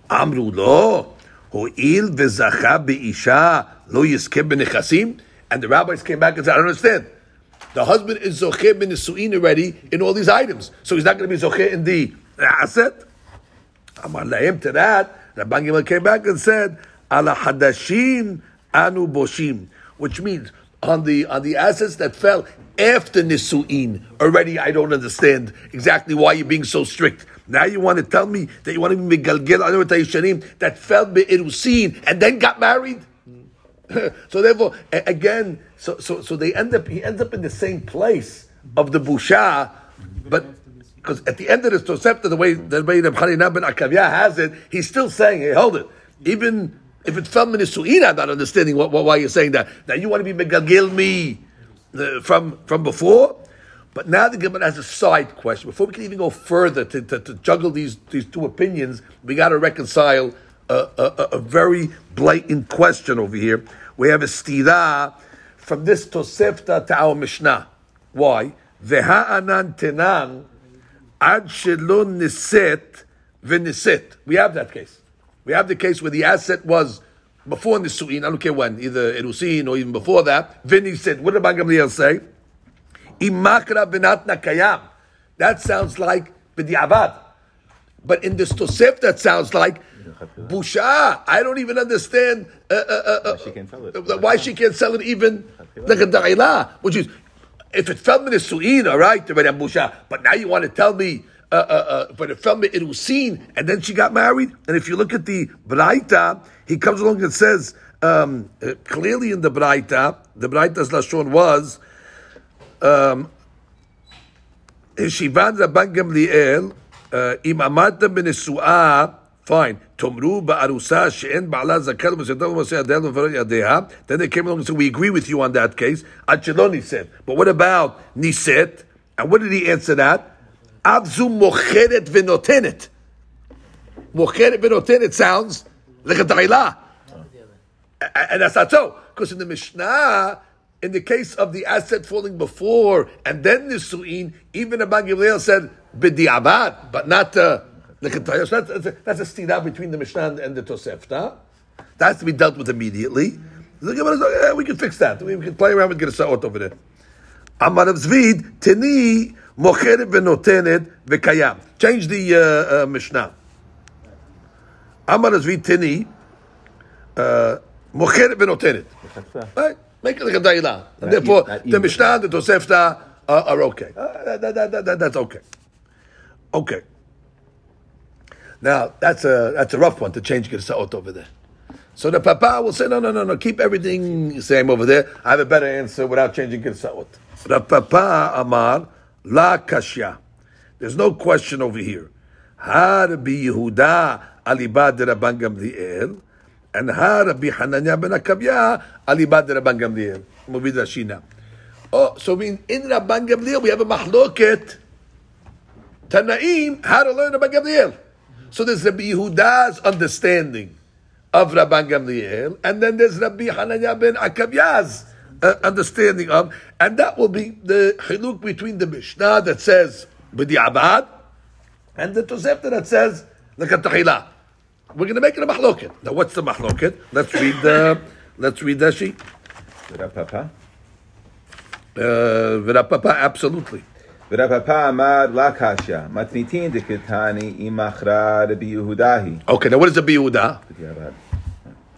Amru 0.09 0.49
lo. 0.49 1.13
Ho'il 1.51 2.09
v'zacha 2.09 2.83
be'isha 2.85 3.67
lo 3.89 4.03
yizkeh. 4.03 5.19
And 5.51 5.61
the 5.61 5.67
rabbis 5.67 6.01
came 6.01 6.19
back 6.19 6.37
and 6.37 6.45
said, 6.45 6.53
I 6.53 6.55
don't 6.55 6.67
understand. 6.67 7.07
The 7.73 7.85
husband 7.85 8.19
is 8.19 8.41
zocheh 8.41 8.73
benisuin 8.73 9.33
already 9.35 9.75
in 9.91 10.01
all 10.01 10.13
these 10.13 10.29
items. 10.29 10.71
So 10.83 10.95
he's 10.95 11.03
not 11.03 11.17
going 11.17 11.29
to 11.29 11.35
be 11.35 11.41
zocheh 11.41 11.71
in 11.71 11.83
the 11.83 12.13
asset. 12.39 12.93
Amar 14.03 14.25
him 14.25 14.59
to 14.61 14.71
that. 14.71 15.20
Rabban 15.35 15.65
Gimel 15.65 15.85
came 15.85 16.03
back 16.03 16.25
and 16.25 16.39
said, 16.39 16.77
Ala 17.11 17.35
hadashim 17.35 18.41
anu 18.73 19.07
boshim, 19.07 19.67
which 19.97 20.21
means 20.21 20.51
on 20.83 21.03
the 21.03 21.25
on 21.25 21.43
the 21.43 21.55
assets 21.55 21.97
that 21.97 22.15
fell 22.15 22.45
after 22.79 23.23
nisuin. 23.23 24.01
Already, 24.19 24.59
I 24.59 24.71
don't 24.71 24.93
understand 24.93 25.53
exactly 25.73 26.15
why 26.15 26.33
you're 26.33 26.45
being 26.45 26.63
so 26.63 26.83
strict. 26.83 27.25
Now 27.47 27.65
you 27.65 27.79
want 27.79 27.97
to 27.97 28.03
tell 28.03 28.25
me 28.25 28.47
that 28.63 28.73
you 28.73 28.81
want 28.81 28.91
to 28.91 28.97
be 28.97 29.17
megalgel 29.17 29.63
anu 29.63 29.83
yishanim 29.83 30.43
that 30.59 30.77
fell 30.77 31.05
be'irusin 31.05 32.01
and 32.07 32.21
then 32.21 32.39
got 32.39 32.59
married. 32.59 33.01
so 34.29 34.41
therefore, 34.41 34.73
again, 34.91 35.59
so 35.77 35.97
so 35.99 36.21
so 36.21 36.35
they 36.35 36.53
end 36.55 36.73
up 36.73 36.87
he 36.87 37.03
ends 37.03 37.21
up 37.21 37.33
in 37.33 37.41
the 37.41 37.49
same 37.49 37.81
place 37.81 38.47
of 38.77 38.91
the 38.91 38.99
busha, 38.99 39.69
but 40.25 40.45
because 41.01 41.21
at 41.25 41.37
the 41.37 41.49
end 41.49 41.65
of 41.65 41.71
this 41.71 41.81
Tosefta, 41.81 42.29
the 42.29 42.35
way 42.35 42.53
the 42.53 42.83
way 42.83 43.01
the 43.01 43.11
Chanina 43.11 43.51
ben 43.53 43.63
Akavia 43.63 44.09
has 44.09 44.37
it, 44.37 44.53
he's 44.71 44.87
still 44.87 45.09
saying, 45.09 45.41
"Hey, 45.41 45.53
hold 45.53 45.75
it." 45.75 45.87
Even 46.25 46.79
if 47.05 47.17
it 47.17 47.27
fell 47.27 47.47
minisuin, 47.47 48.07
I'm 48.07 48.15
not 48.15 48.29
understanding 48.29 48.75
what, 48.75 48.91
what, 48.91 49.05
why 49.05 49.15
you're 49.15 49.29
saying 49.29 49.51
that. 49.53 49.67
Now 49.87 49.95
you 49.95 50.09
want 50.09 50.23
to 50.25 50.33
be 50.33 50.45
megalgil 50.45 50.91
me 50.93 51.39
from 52.21 52.59
from 52.67 52.83
before, 52.83 53.35
but 53.93 54.07
now 54.07 54.29
the 54.29 54.37
Gemara 54.37 54.65
has 54.65 54.77
a 54.77 54.83
side 54.83 55.35
question. 55.35 55.69
Before 55.71 55.87
we 55.87 55.93
can 55.93 56.03
even 56.03 56.19
go 56.19 56.29
further 56.29 56.85
to, 56.85 57.01
to, 57.01 57.19
to 57.19 57.33
juggle 57.35 57.71
these 57.71 57.97
these 58.11 58.25
two 58.25 58.45
opinions, 58.45 59.01
we 59.23 59.33
got 59.35 59.49
to 59.49 59.57
reconcile 59.57 60.33
a, 60.69 60.87
a, 60.97 61.03
a- 61.33 61.39
very 61.39 61.89
blatant 62.15 62.69
question 62.69 63.17
over 63.19 63.35
here. 63.35 63.65
We 63.97 64.09
have 64.09 64.21
a 64.21 64.27
stira 64.27 65.13
from 65.57 65.85
this 65.85 66.05
Tosefta 66.05 66.85
to 66.87 66.95
our 66.99 67.15
Mishnah. 67.15 67.67
Why? 68.13 68.53
V'ha'anan 68.85 69.77
tenan 69.77 70.45
ad 71.21 71.45
shelo 71.45 72.03
niset 72.05 73.05
v'niset. 73.45 74.17
We 74.25 74.35
have 74.35 74.55
that 74.55 74.71
case. 74.71 74.99
We 75.45 75.53
have 75.53 75.67
the 75.67 75.75
case 75.75 76.01
where 76.01 76.11
the 76.11 76.23
asset 76.23 76.65
was 76.65 77.01
before 77.47 77.79
Nisuin, 77.79 78.19
I 78.19 78.29
don't 78.29 78.37
care 78.37 78.53
when, 78.53 78.79
either 78.79 79.13
Erusin 79.13 79.67
or 79.67 79.77
even 79.77 79.91
before 79.91 80.23
that. 80.23 80.65
V'niset. 80.67 81.19
What 81.21 81.33
did 81.33 81.43
Rabban 81.43 81.61
Gamliel 81.61 81.89
say? 81.89 82.19
Imakra 83.19 83.91
v'natna 83.91 84.41
kayam. 84.41 84.81
That 85.37 85.61
sounds 85.61 85.97
like 85.97 86.31
b'di'avad. 86.55 87.15
But 88.03 88.23
in 88.23 88.37
this 88.37 88.51
Tosef, 88.51 88.99
that 89.01 89.19
sounds 89.19 89.53
like 89.53 89.81
busha. 90.37 91.21
I 91.27 91.43
don't 91.43 91.59
even 91.59 91.77
understand 91.77 92.47
uh, 92.69 92.73
uh, 92.73 92.79
uh, 92.89 93.29
uh, 93.29 93.37
she 93.37 93.51
can't 93.51 93.69
sell 93.69 93.85
it. 93.85 94.21
why 94.21 94.37
she 94.37 94.53
can't 94.53 94.75
sell 94.75 94.95
it 94.95 95.01
even 95.01 95.47
like 95.75 95.99
a 95.99 96.07
da'ila, 96.07 96.71
which 96.81 96.95
is 96.95 97.07
if 97.73 97.89
it 97.89 97.99
fell 97.99 98.25
in 98.25 98.31
the 98.31 98.39
Su'in, 98.39 98.87
all 98.87 98.97
right, 98.97 99.25
the 99.25 99.33
Madame 99.33 99.59
Busha, 99.59 99.95
but 100.09 100.23
now 100.23 100.33
you 100.33 100.47
want 100.47 100.63
to 100.63 100.69
tell 100.69 100.93
me, 100.93 101.23
uh, 101.51 101.55
uh, 101.55 102.07
uh, 102.09 102.13
but 102.13 102.31
it 102.31 102.39
fell 102.39 102.61
in 102.61 103.47
and 103.55 103.69
then 103.69 103.81
she 103.81 103.93
got 103.93 104.13
married. 104.13 104.51
And 104.67 104.75
if 104.77 104.87
you 104.87 104.95
look 104.95 105.13
at 105.13 105.25
the 105.25 105.47
Braita, 105.67 106.45
he 106.67 106.77
comes 106.77 107.01
along 107.01 107.23
and 107.23 107.33
says, 107.33 107.75
um, 108.01 108.49
uh, 108.61 108.73
clearly 108.83 109.31
in 109.31 109.41
the 109.41 109.51
Braita, 109.51 110.17
the 110.35 110.49
Braita's 110.49 110.89
Lashon 110.89 111.31
was, 111.31 111.79
um, 112.81 113.29
Shivan 114.95 115.57
Rabban 115.57 115.95
Gamliel, 115.95 116.73
uh, 117.13 117.35
Fine. 119.43 119.79
Tomru 119.97 120.45
ba'arusa 120.45 121.11
she'en 121.11 121.49
ba'ala 121.49 121.79
v'sedav 121.81 122.85
yadeha. 122.85 123.91
Then 124.05 124.19
they 124.19 124.27
came 124.27 124.45
along 124.45 124.59
and 124.59 124.67
said, 124.67 124.77
we 124.77 124.87
agree 124.87 125.09
with 125.09 125.27
you 125.27 125.41
on 125.41 125.53
that 125.53 125.75
case. 125.75 126.03
But 126.27 127.37
what 127.37 127.47
about 127.47 127.99
niset? 128.15 128.83
And 129.17 129.31
what 129.31 129.41
did 129.41 129.51
he 129.51 129.69
answer 129.69 129.95
that? 129.95 130.37
Avzu 130.85 131.27
mocheret 131.27 132.05
v'notenet. 132.05 132.89
Mocheret 134.13 134.57
v'notenet 134.59 135.13
sounds 135.13 135.65
like 136.03 136.19
a 136.19 136.23
da'ilah. 136.23 136.77
And 138.15 138.41
that's 138.41 138.55
not 138.55 138.69
so. 138.69 138.95
Because 139.13 139.31
in 139.31 139.39
the 139.39 139.45
Mishnah, 139.45 140.39
in 140.83 140.91
the 140.91 141.01
case 141.01 141.33
of 141.35 141.51
the 141.51 141.65
asset 141.65 142.05
falling 142.05 142.37
before 142.37 143.09
and 143.25 143.43
then 143.43 143.69
Nisu'in, 143.69 144.33
even 144.53 144.81
Abba 144.81 145.03
Gamliel 145.03 145.39
said, 145.39 145.71
b'di'avad, 145.97 146.91
but 146.91 147.07
not... 147.07 147.35
Uh, 147.35 147.61
that's, 148.01 148.49
that's 148.49 148.85
a, 148.85 148.91
that's 149.03 149.19
a 149.19 149.23
stira 149.23 149.63
between 149.63 149.91
the 149.91 149.97
Mishnah 149.97 150.37
and 150.41 150.55
the 150.55 150.63
Tosefta. 150.63 151.37
That 151.97 152.07
has 152.07 152.19
to 152.19 152.25
be 152.25 152.31
dealt 152.31 152.57
with 152.57 152.69
immediately. 152.69 153.39
The 153.79 153.95
Gemara 153.95 154.17
says, 154.17 154.37
"Yeah, 154.41 154.53
we 154.53 154.65
can 154.65 154.75
fix 154.77 154.97
that. 154.99 155.21
We, 155.21 155.37
can 155.37 155.55
play 155.55 155.71
around 155.71 155.89
with 155.89 155.99
Gerasa'ot 155.99 156.43
over 156.43 156.59
there. 156.59 156.73
Amar 157.59 157.87
Rav 157.87 157.95
Zvid, 157.95 158.59
teni 158.59 159.35
mocheret 159.57 160.09
v'notenet 160.09 160.91
v'kayam. 161.05 161.59
Change 161.79 162.07
the 162.07 162.35
uh, 162.35 162.83
uh, 162.83 162.85
Mishnah. 162.85 163.33
Amar 165.07 165.31
Rav 165.31 165.41
Zvid, 165.41 165.63
teni 165.63 166.07
uh, 167.17 167.57
mocheret 167.95 168.35
v'notenet. 168.35 168.85
Right? 169.55 169.77
Make 170.03 170.17
it 170.17 170.25
like 170.25 170.35
a 170.35 170.39
da'ila. 170.39 170.85
And 171.01 171.13
therefore, 171.13 171.43
the. 171.65 171.79
Mishnah, 171.79 172.19
the 172.19 172.29
Tosefta 172.29 173.01
are, 173.27 173.41
are 173.43 173.63
okay. 173.63 173.93
Uh, 173.95 174.37
that, 174.37 174.55
that, 174.55 174.85
that, 174.85 174.99
that's 174.99 175.15
okay. 175.15 175.39
Okay. 176.53 176.81
Now, 178.61 178.93
that's 178.99 179.25
a, 179.25 179.53
that's 179.55 179.73
a 179.73 179.77
rough 179.79 179.99
one 179.99 180.11
to 180.13 180.21
change 180.21 180.49
Girsa'ot 180.49 180.93
over 180.93 181.11
there. 181.11 181.27
So 181.95 182.09
the 182.09 182.19
Papa 182.19 182.61
will 182.61 182.73
say, 182.73 182.87
no, 182.87 182.99
no, 182.99 183.11
no, 183.11 183.23
no, 183.23 183.37
keep 183.37 183.59
everything 183.59 184.39
same 184.41 184.69
over 184.69 184.85
there. 184.85 185.09
I 185.25 185.31
have 185.31 185.39
a 185.39 185.45
better 185.45 185.65
answer 185.65 186.07
without 186.07 186.33
changing 186.33 186.61
Girsa'ot. 186.61 187.07
The 187.43 187.59
Papa 187.59 188.33
Amar, 188.35 188.87
La 189.23 189.57
Kashya. 189.57 190.17
There's 190.79 190.95
no 190.95 191.13
question 191.13 191.61
over 191.61 191.79
here. 191.79 192.11
Har 192.57 193.17
bi 193.17 193.31
Yehuda 193.31 194.21
alibad 194.45 194.97
Rabban 194.99 195.39
Gamliel, 195.39 196.21
and 196.73 196.89
Har 196.91 197.33
bi 197.33 197.49
Hananya 197.49 197.99
ben 197.99 198.11
Akavya 198.11 198.83
alibad 199.07 199.47
Rabban 199.49 199.79
Gamliel. 199.79 200.23
Movie 200.47 200.71
Rashi. 200.71 201.21
Oh, 201.93 202.05
uh, 202.05 202.19
so 202.19 202.39
in, 202.39 202.63
in 202.67 202.83
Rabban 202.83 203.27
Gamliel 203.27 203.61
we 203.61 203.69
have 203.69 203.81
a 203.81 203.85
mahloket. 203.85 204.77
Tanaim, 206.09 206.85
how 206.85 207.03
to 207.03 207.11
learn 207.11 207.33
Rabban 207.33 207.51
Gamliel. 207.51 207.97
So 208.51 208.65
there's 208.65 208.83
Rabbi 208.83 209.03
Yehuda's 209.03 209.79
understanding 209.79 210.75
of 211.33 211.53
Rabban 211.53 211.87
Gamliel, 211.87 212.59
and 212.63 212.83
then 212.83 212.97
there's 212.97 213.17
Rabbi 213.17 213.47
Hananya 213.47 213.97
ben 213.97 214.15
Akavya's 214.15 215.05
uh, 215.41 215.55
understanding 215.63 216.29
of, 216.29 216.53
and 216.79 216.97
that 216.97 217.17
will 217.17 217.29
be 217.29 217.51
the 217.63 217.95
chiluk 217.99 218.41
between 218.41 218.77
the 218.77 218.87
Mishnah 218.87 219.41
that 219.43 219.61
says 219.61 220.05
b'di'abad 220.35 221.07
and 221.95 222.13
the 222.13 222.23
Tosefta 222.23 222.69
that 222.69 222.87
says 222.87 223.25
l'katahila. 223.57 224.27
We're 224.95 225.05
going 225.05 225.15
to 225.15 225.21
make 225.21 225.37
it 225.37 225.43
a 225.43 225.47
mahloket. 225.47 225.91
Now, 226.03 226.11
what's 226.11 226.33
the 226.33 226.43
mahloket? 226.43 226.97
Let's 227.13 227.33
read. 227.33 227.55
the 227.61 228.01
let's 228.37 228.61
read 228.61 228.79
Rashi. 228.79 229.17
Rav 229.97 230.13
Papa. 230.13 230.49
Uh, 231.95 231.99
V'rapapa, 231.99 233.17
absolutely. 233.17 233.83
Rav 234.30 234.48
Papa 234.48 234.88
amar 234.88 235.28
la 235.28 235.52
kasha. 235.52 236.08
Matnitin 236.12 236.70
deketani 236.72 237.54
imachra 237.60 238.48
Rabbi 238.48 238.74
Yehudahi. 238.74 239.48
Okay, 239.48 239.68
now 239.68 239.78
what 239.78 239.88
is 239.88 239.96
a 239.96 240.02
biuda? 240.02 240.60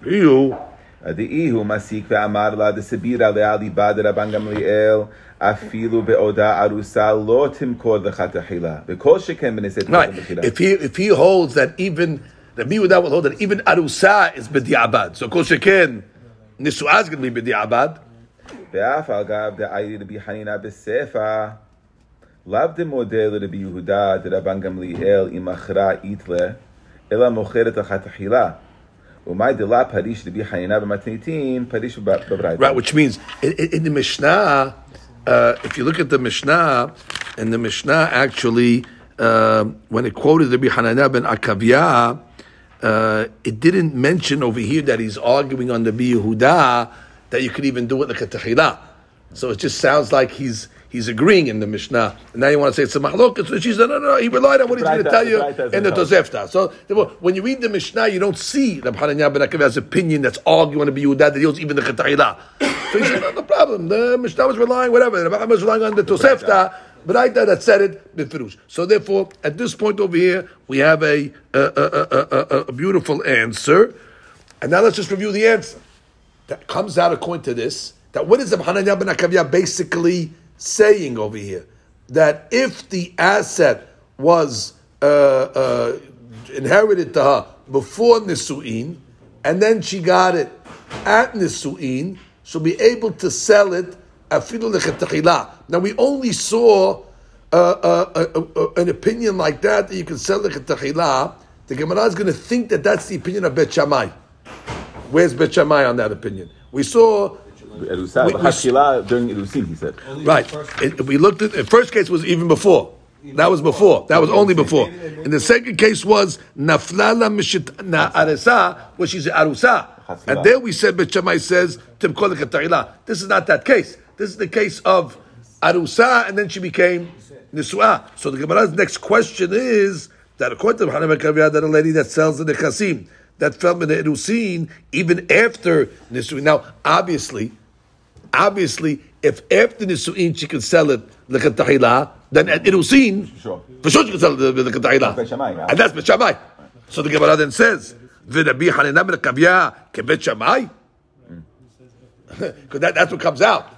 You. 0.04 0.56
דאיהו 1.06 1.64
מסיק 1.64 2.04
ואמר 2.08 2.54
לה 2.54 2.70
דסבירה 2.72 3.30
לעלי 3.30 3.70
בד 3.70 3.94
רבן 4.04 4.30
גמליאל 4.30 4.98
אפילו 5.38 6.02
בעודה 6.02 6.64
ארוסה 6.64 7.12
לא 7.12 7.50
תמכור 7.58 7.96
לך 7.98 8.22
תחילה 8.32 8.76
וכל 8.88 9.18
שכן 9.18 9.56
בנשאת 9.56 9.88
Right. 9.88 10.10
בתחילה. 10.16 10.42
If 10.42 10.58
he 10.58 10.72
if 10.72 10.96
he 10.96 11.08
holds 11.08 11.54
that 11.54 11.70
even 11.78 12.20
the 12.56 12.64
biuda 12.64 13.02
will 13.02 13.10
hold 13.10 13.24
that 13.24 13.40
even 13.40 13.60
arusa 13.60 14.36
is 14.36 14.48
b'di'abad. 14.48 15.16
So 15.16 15.28
kol 15.28 15.44
sheken 15.44 16.02
nisuah 16.60 17.02
is 17.02 17.08
going 17.08 17.22
to 17.22 17.30
be 17.30 17.40
b'di'abad. 17.40 17.98
ואף 18.74 19.10
על 19.10 19.24
גב 19.24 19.52
דאיירי 19.56 19.96
רבי 19.96 20.20
חנינא 20.20 20.56
בספא 20.56 21.48
לאו 22.46 22.60
דמודה 22.76 23.26
לרבי 23.26 23.56
יהודה 23.56 24.16
דרבן 24.16 24.60
גמליאל 24.60 25.28
אם 25.36 25.44
מכרה 25.44 25.90
איתלה 26.04 26.46
אלא 27.12 27.28
מוכרת 27.28 27.76
לך 27.76 27.92
תחילה. 27.92 28.50
ומאי 29.26 29.54
דלה 29.54 29.84
פריש 29.84 30.26
רבי 30.26 30.44
חנינא 30.44 30.78
במתניתין 30.78 31.64
פריש 31.68 31.98
בברייתא. 31.98 32.62
Right, 32.62 32.74
which 32.74 32.94
means 32.94 33.18
in, 33.42 33.52
in, 33.52 33.68
in 33.72 33.82
the 33.84 33.90
Mishnah, 33.90 34.74
uh, 35.26 35.54
if 35.64 35.76
you 35.76 35.84
look 35.84 36.00
at 36.00 36.08
the 36.08 36.18
Mishnah, 36.18 36.92
and 37.36 37.52
the 37.52 37.58
Mishnah 37.58 38.08
actually, 38.10 38.84
uh, 39.18 39.64
when 39.88 40.06
it 40.06 40.14
quoted 40.14 40.46
the 40.46 40.68
Hananiah 40.68 41.08
ben 41.08 41.24
Akavya, 41.24 42.18
uh, 42.82 43.24
it 43.44 43.60
didn't 43.60 43.94
mention 43.94 44.42
over 44.42 44.60
here 44.60 44.82
that 44.82 44.98
he's 45.00 45.18
arguing 45.18 45.70
on 45.70 45.82
the 45.84 45.92
Yehuda 45.92 46.90
that 47.30 47.42
you 47.42 47.50
could 47.50 47.64
even 47.64 47.86
do 47.86 48.02
it 48.02 48.08
like 48.08 48.20
a 48.20 48.26
tehillah. 48.26 48.78
So 49.34 49.50
it 49.50 49.58
just 49.58 49.78
sounds 49.78 50.12
like 50.12 50.30
he's 50.30 50.68
he's 50.93 51.09
agreeing 51.09 51.47
in 51.47 51.59
the 51.59 51.67
Mishnah. 51.67 52.15
And 52.31 52.39
now 52.39 52.47
you 52.47 52.59
want 52.59 52.73
to 52.73 52.75
say 52.79 52.83
it's 52.83 52.95
a 52.95 52.99
mahlokas. 52.99 53.47
So 53.47 53.59
she 53.59 53.73
said, 53.73 53.89
no, 53.89 53.97
no, 53.97 54.11
no, 54.11 54.17
he 54.21 54.29
relied 54.29 54.61
on 54.61 54.69
what 54.69 54.79
he's 54.79 54.87
going 54.87 55.03
to 55.03 55.09
tell 55.09 55.27
you 55.27 55.43
in 55.43 55.83
the 55.83 55.91
Tosefta. 55.91 56.47
So 56.47 56.69
when 57.19 57.35
you 57.35 57.41
read 57.41 57.59
the 57.59 57.67
Mishnah, 57.67 58.07
you 58.07 58.19
don't 58.19 58.37
see 58.37 58.79
Rabbi 58.79 58.97
Hananiah 58.97 59.29
ben 59.29 59.41
Akavya's 59.41 59.75
opinion 59.75 60.21
that's 60.21 60.37
arguing 60.45 60.87
on 60.87 60.93
the 60.93 61.03
Yehuda 61.03 61.33
that 61.33 61.43
holds 61.43 61.59
even 61.59 61.75
the 61.75 61.81
Chetayla. 61.81 62.37
So 62.93 62.99
he 62.99 63.05
said, 63.05 63.21
no, 63.21 63.31
no 63.31 63.41
problem. 63.41 63.89
The 63.89 64.17
Mishnah 64.19 64.47
was 64.47 64.57
relying, 64.57 64.91
whatever. 64.91 65.21
The 65.21 65.29
Rabbi 65.29 65.45
was 65.45 65.63
relying 65.63 65.83
on 65.83 65.95
the 65.95 66.03
Tosefta, 66.03 66.75
but 67.05 67.17
I 67.17 67.27
that 67.29 67.63
said 67.63 67.81
it, 67.81 68.15
Bifirush. 68.15 68.55
So 68.67 68.85
therefore, 68.85 69.29
at 69.43 69.57
this 69.57 69.73
point 69.73 69.99
over 69.99 70.15
here, 70.15 70.47
we 70.67 70.77
have 70.77 71.01
a, 71.01 71.33
a, 71.53 71.59
a, 71.59 72.07
a, 72.11 72.47
a, 72.49 72.57
a 72.67 72.71
beautiful 72.71 73.25
answer. 73.25 73.95
And 74.61 74.69
now 74.69 74.81
let's 74.81 74.95
just 74.95 75.09
review 75.09 75.31
the 75.31 75.47
answer. 75.47 75.79
That 76.47 76.67
comes 76.67 76.99
out 76.99 77.11
according 77.11 77.43
to 77.45 77.53
this, 77.55 77.93
that 78.11 78.27
what 78.27 78.39
is 78.39 78.51
the 78.51 78.61
Hananiah 78.61 78.95
ben 78.95 79.07
Akavya 79.07 79.49
basically 79.49 80.31
saying 80.57 81.17
over 81.17 81.37
here? 81.37 81.65
That 82.09 82.47
if 82.51 82.89
the 82.89 83.13
asset 83.17 83.87
was 84.17 84.73
uh, 85.01 85.05
uh, 85.05 85.99
inherited 86.53 87.13
to 87.15 87.23
her 87.23 87.45
before 87.71 88.19
Nisu'in, 88.21 88.97
and 89.43 89.61
then 89.61 89.81
she 89.81 89.99
got 89.99 90.35
it 90.35 90.51
at 91.05 91.33
Nisu'in, 91.33 92.17
she'll 92.43 92.61
be 92.61 92.79
able 92.79 93.11
to 93.13 93.31
sell 93.31 93.73
it. 93.73 93.95
Now 94.31 95.79
we 95.79 95.95
only 95.97 96.31
saw 96.31 97.03
uh, 97.51 97.55
uh, 97.55 98.11
uh, 98.15 98.41
uh, 98.55 98.81
an 98.81 98.89
opinion 98.89 99.37
like 99.37 99.61
that 99.61 99.87
that 99.87 99.95
you 99.95 100.03
can 100.03 100.17
sell 100.17 100.39
lechetachila. 100.39 101.35
The 101.67 101.75
Gemara 101.75 102.05
is 102.05 102.15
going 102.15 102.27
to 102.27 102.33
think 102.33 102.69
that 102.69 102.83
that's 102.83 103.07
the 103.07 103.15
opinion 103.15 103.45
of 103.45 103.53
Bet 103.53 103.71
Shammai. 103.71 104.07
Where's 105.11 105.35
Bet 105.35 105.53
Shammai 105.53 105.85
on 105.85 105.97
that 105.97 106.11
opinion? 106.11 106.49
We 106.71 106.81
saw 106.81 107.37
Hashila 107.63 109.07
during 109.07 109.29
Erusin, 109.29 109.67
he 109.67 109.75
said. 109.75 109.95
Right. 110.25 110.51
It, 110.81 111.01
we 111.01 111.17
looked 111.17 111.41
at 111.41 111.51
the 111.51 111.63
first 111.63 111.91
case 111.91 112.09
was 112.09 112.25
even 112.25 112.47
before. 112.47 112.93
That 113.23 113.49
was 113.49 113.61
before. 113.61 114.05
That 114.09 114.19
was 114.19 114.29
only 114.29 114.53
before. 114.53 114.89
And 114.89 115.31
the 115.31 115.39
second 115.39 115.77
case 115.77 116.03
was 116.03 116.39
naflala 116.57 117.31
mishit 117.33 117.85
na 117.85 118.11
aresa, 118.11 118.77
which 118.97 119.15
is 119.15 119.27
arusa. 119.27 119.87
And 120.27 120.43
there 120.43 120.59
we 120.59 120.71
said, 120.71 120.97
Bet 120.97 121.13
Shammai 121.13 121.37
says, 121.37 121.79
Timkolik 121.99 122.51
Ta'ila. 122.51 122.95
This 123.05 123.21
is 123.21 123.27
not 123.27 123.47
that 123.47 123.63
case. 123.63 123.97
This 124.17 124.29
is 124.29 124.37
the 124.37 124.47
case 124.47 124.79
of 124.81 125.17
Arusa, 125.61 126.27
and 126.27 126.37
then 126.37 126.49
she 126.49 126.59
became 126.59 127.11
Nisua. 127.53 128.09
So 128.17 128.29
the 128.29 128.37
Gemara's 128.37 128.73
next 128.73 128.97
question 128.97 129.51
is 129.53 130.09
that 130.37 130.51
according 130.51 130.85
to 130.85 130.91
Hanan 130.91 131.17
Kavya, 131.17 131.51
that 131.51 131.63
a 131.63 131.67
lady 131.67 131.91
that 131.91 132.07
sells 132.07 132.39
in 132.39 132.47
the 132.47 132.53
Nechasim, 132.53 133.07
that 133.39 133.55
fell 133.55 133.81
in 133.81 133.89
the 133.89 133.95
Irusin, 133.95 134.69
even 134.91 135.29
after 135.31 135.87
Nisuin. 136.11 136.43
Now, 136.43 136.63
obviously, 136.85 137.51
obviously, 138.33 138.99
if 139.21 139.41
after 139.51 139.85
Nisuin 139.85 140.37
she 140.37 140.47
can 140.47 140.61
sell 140.61 140.89
it 140.91 141.01
like 141.29 141.45
a 141.45 141.51
tahila, 141.51 142.09
then 142.31 142.49
at 142.49 142.63
Irusin, 142.63 143.29
Sure. 143.39 143.61
for 143.81 143.89
sure 143.89 144.05
she 144.05 144.11
can 144.11 144.19
sell 144.19 144.33
it 144.41 144.55
like 144.55 144.75
a 144.75 144.79
tahila. 144.79 145.69
And 145.69 145.79
that's 145.79 145.93
Bet 145.93 146.05
Shammai. 146.05 146.33
So 146.89 147.01
the 147.01 147.09
Gemara 147.09 147.35
then 147.35 147.51
says, 147.51 147.95
V'Rabbi 148.27 148.69
Hanina 148.69 149.05
ben 149.05 149.17
Kavya 149.19 149.73
kebet 149.93 150.21
Shammai? 150.21 150.65
Because 152.39 152.79
that, 152.79 152.95
that's 152.95 153.11
what 153.11 153.21
comes 153.21 153.41
out. 153.43 153.71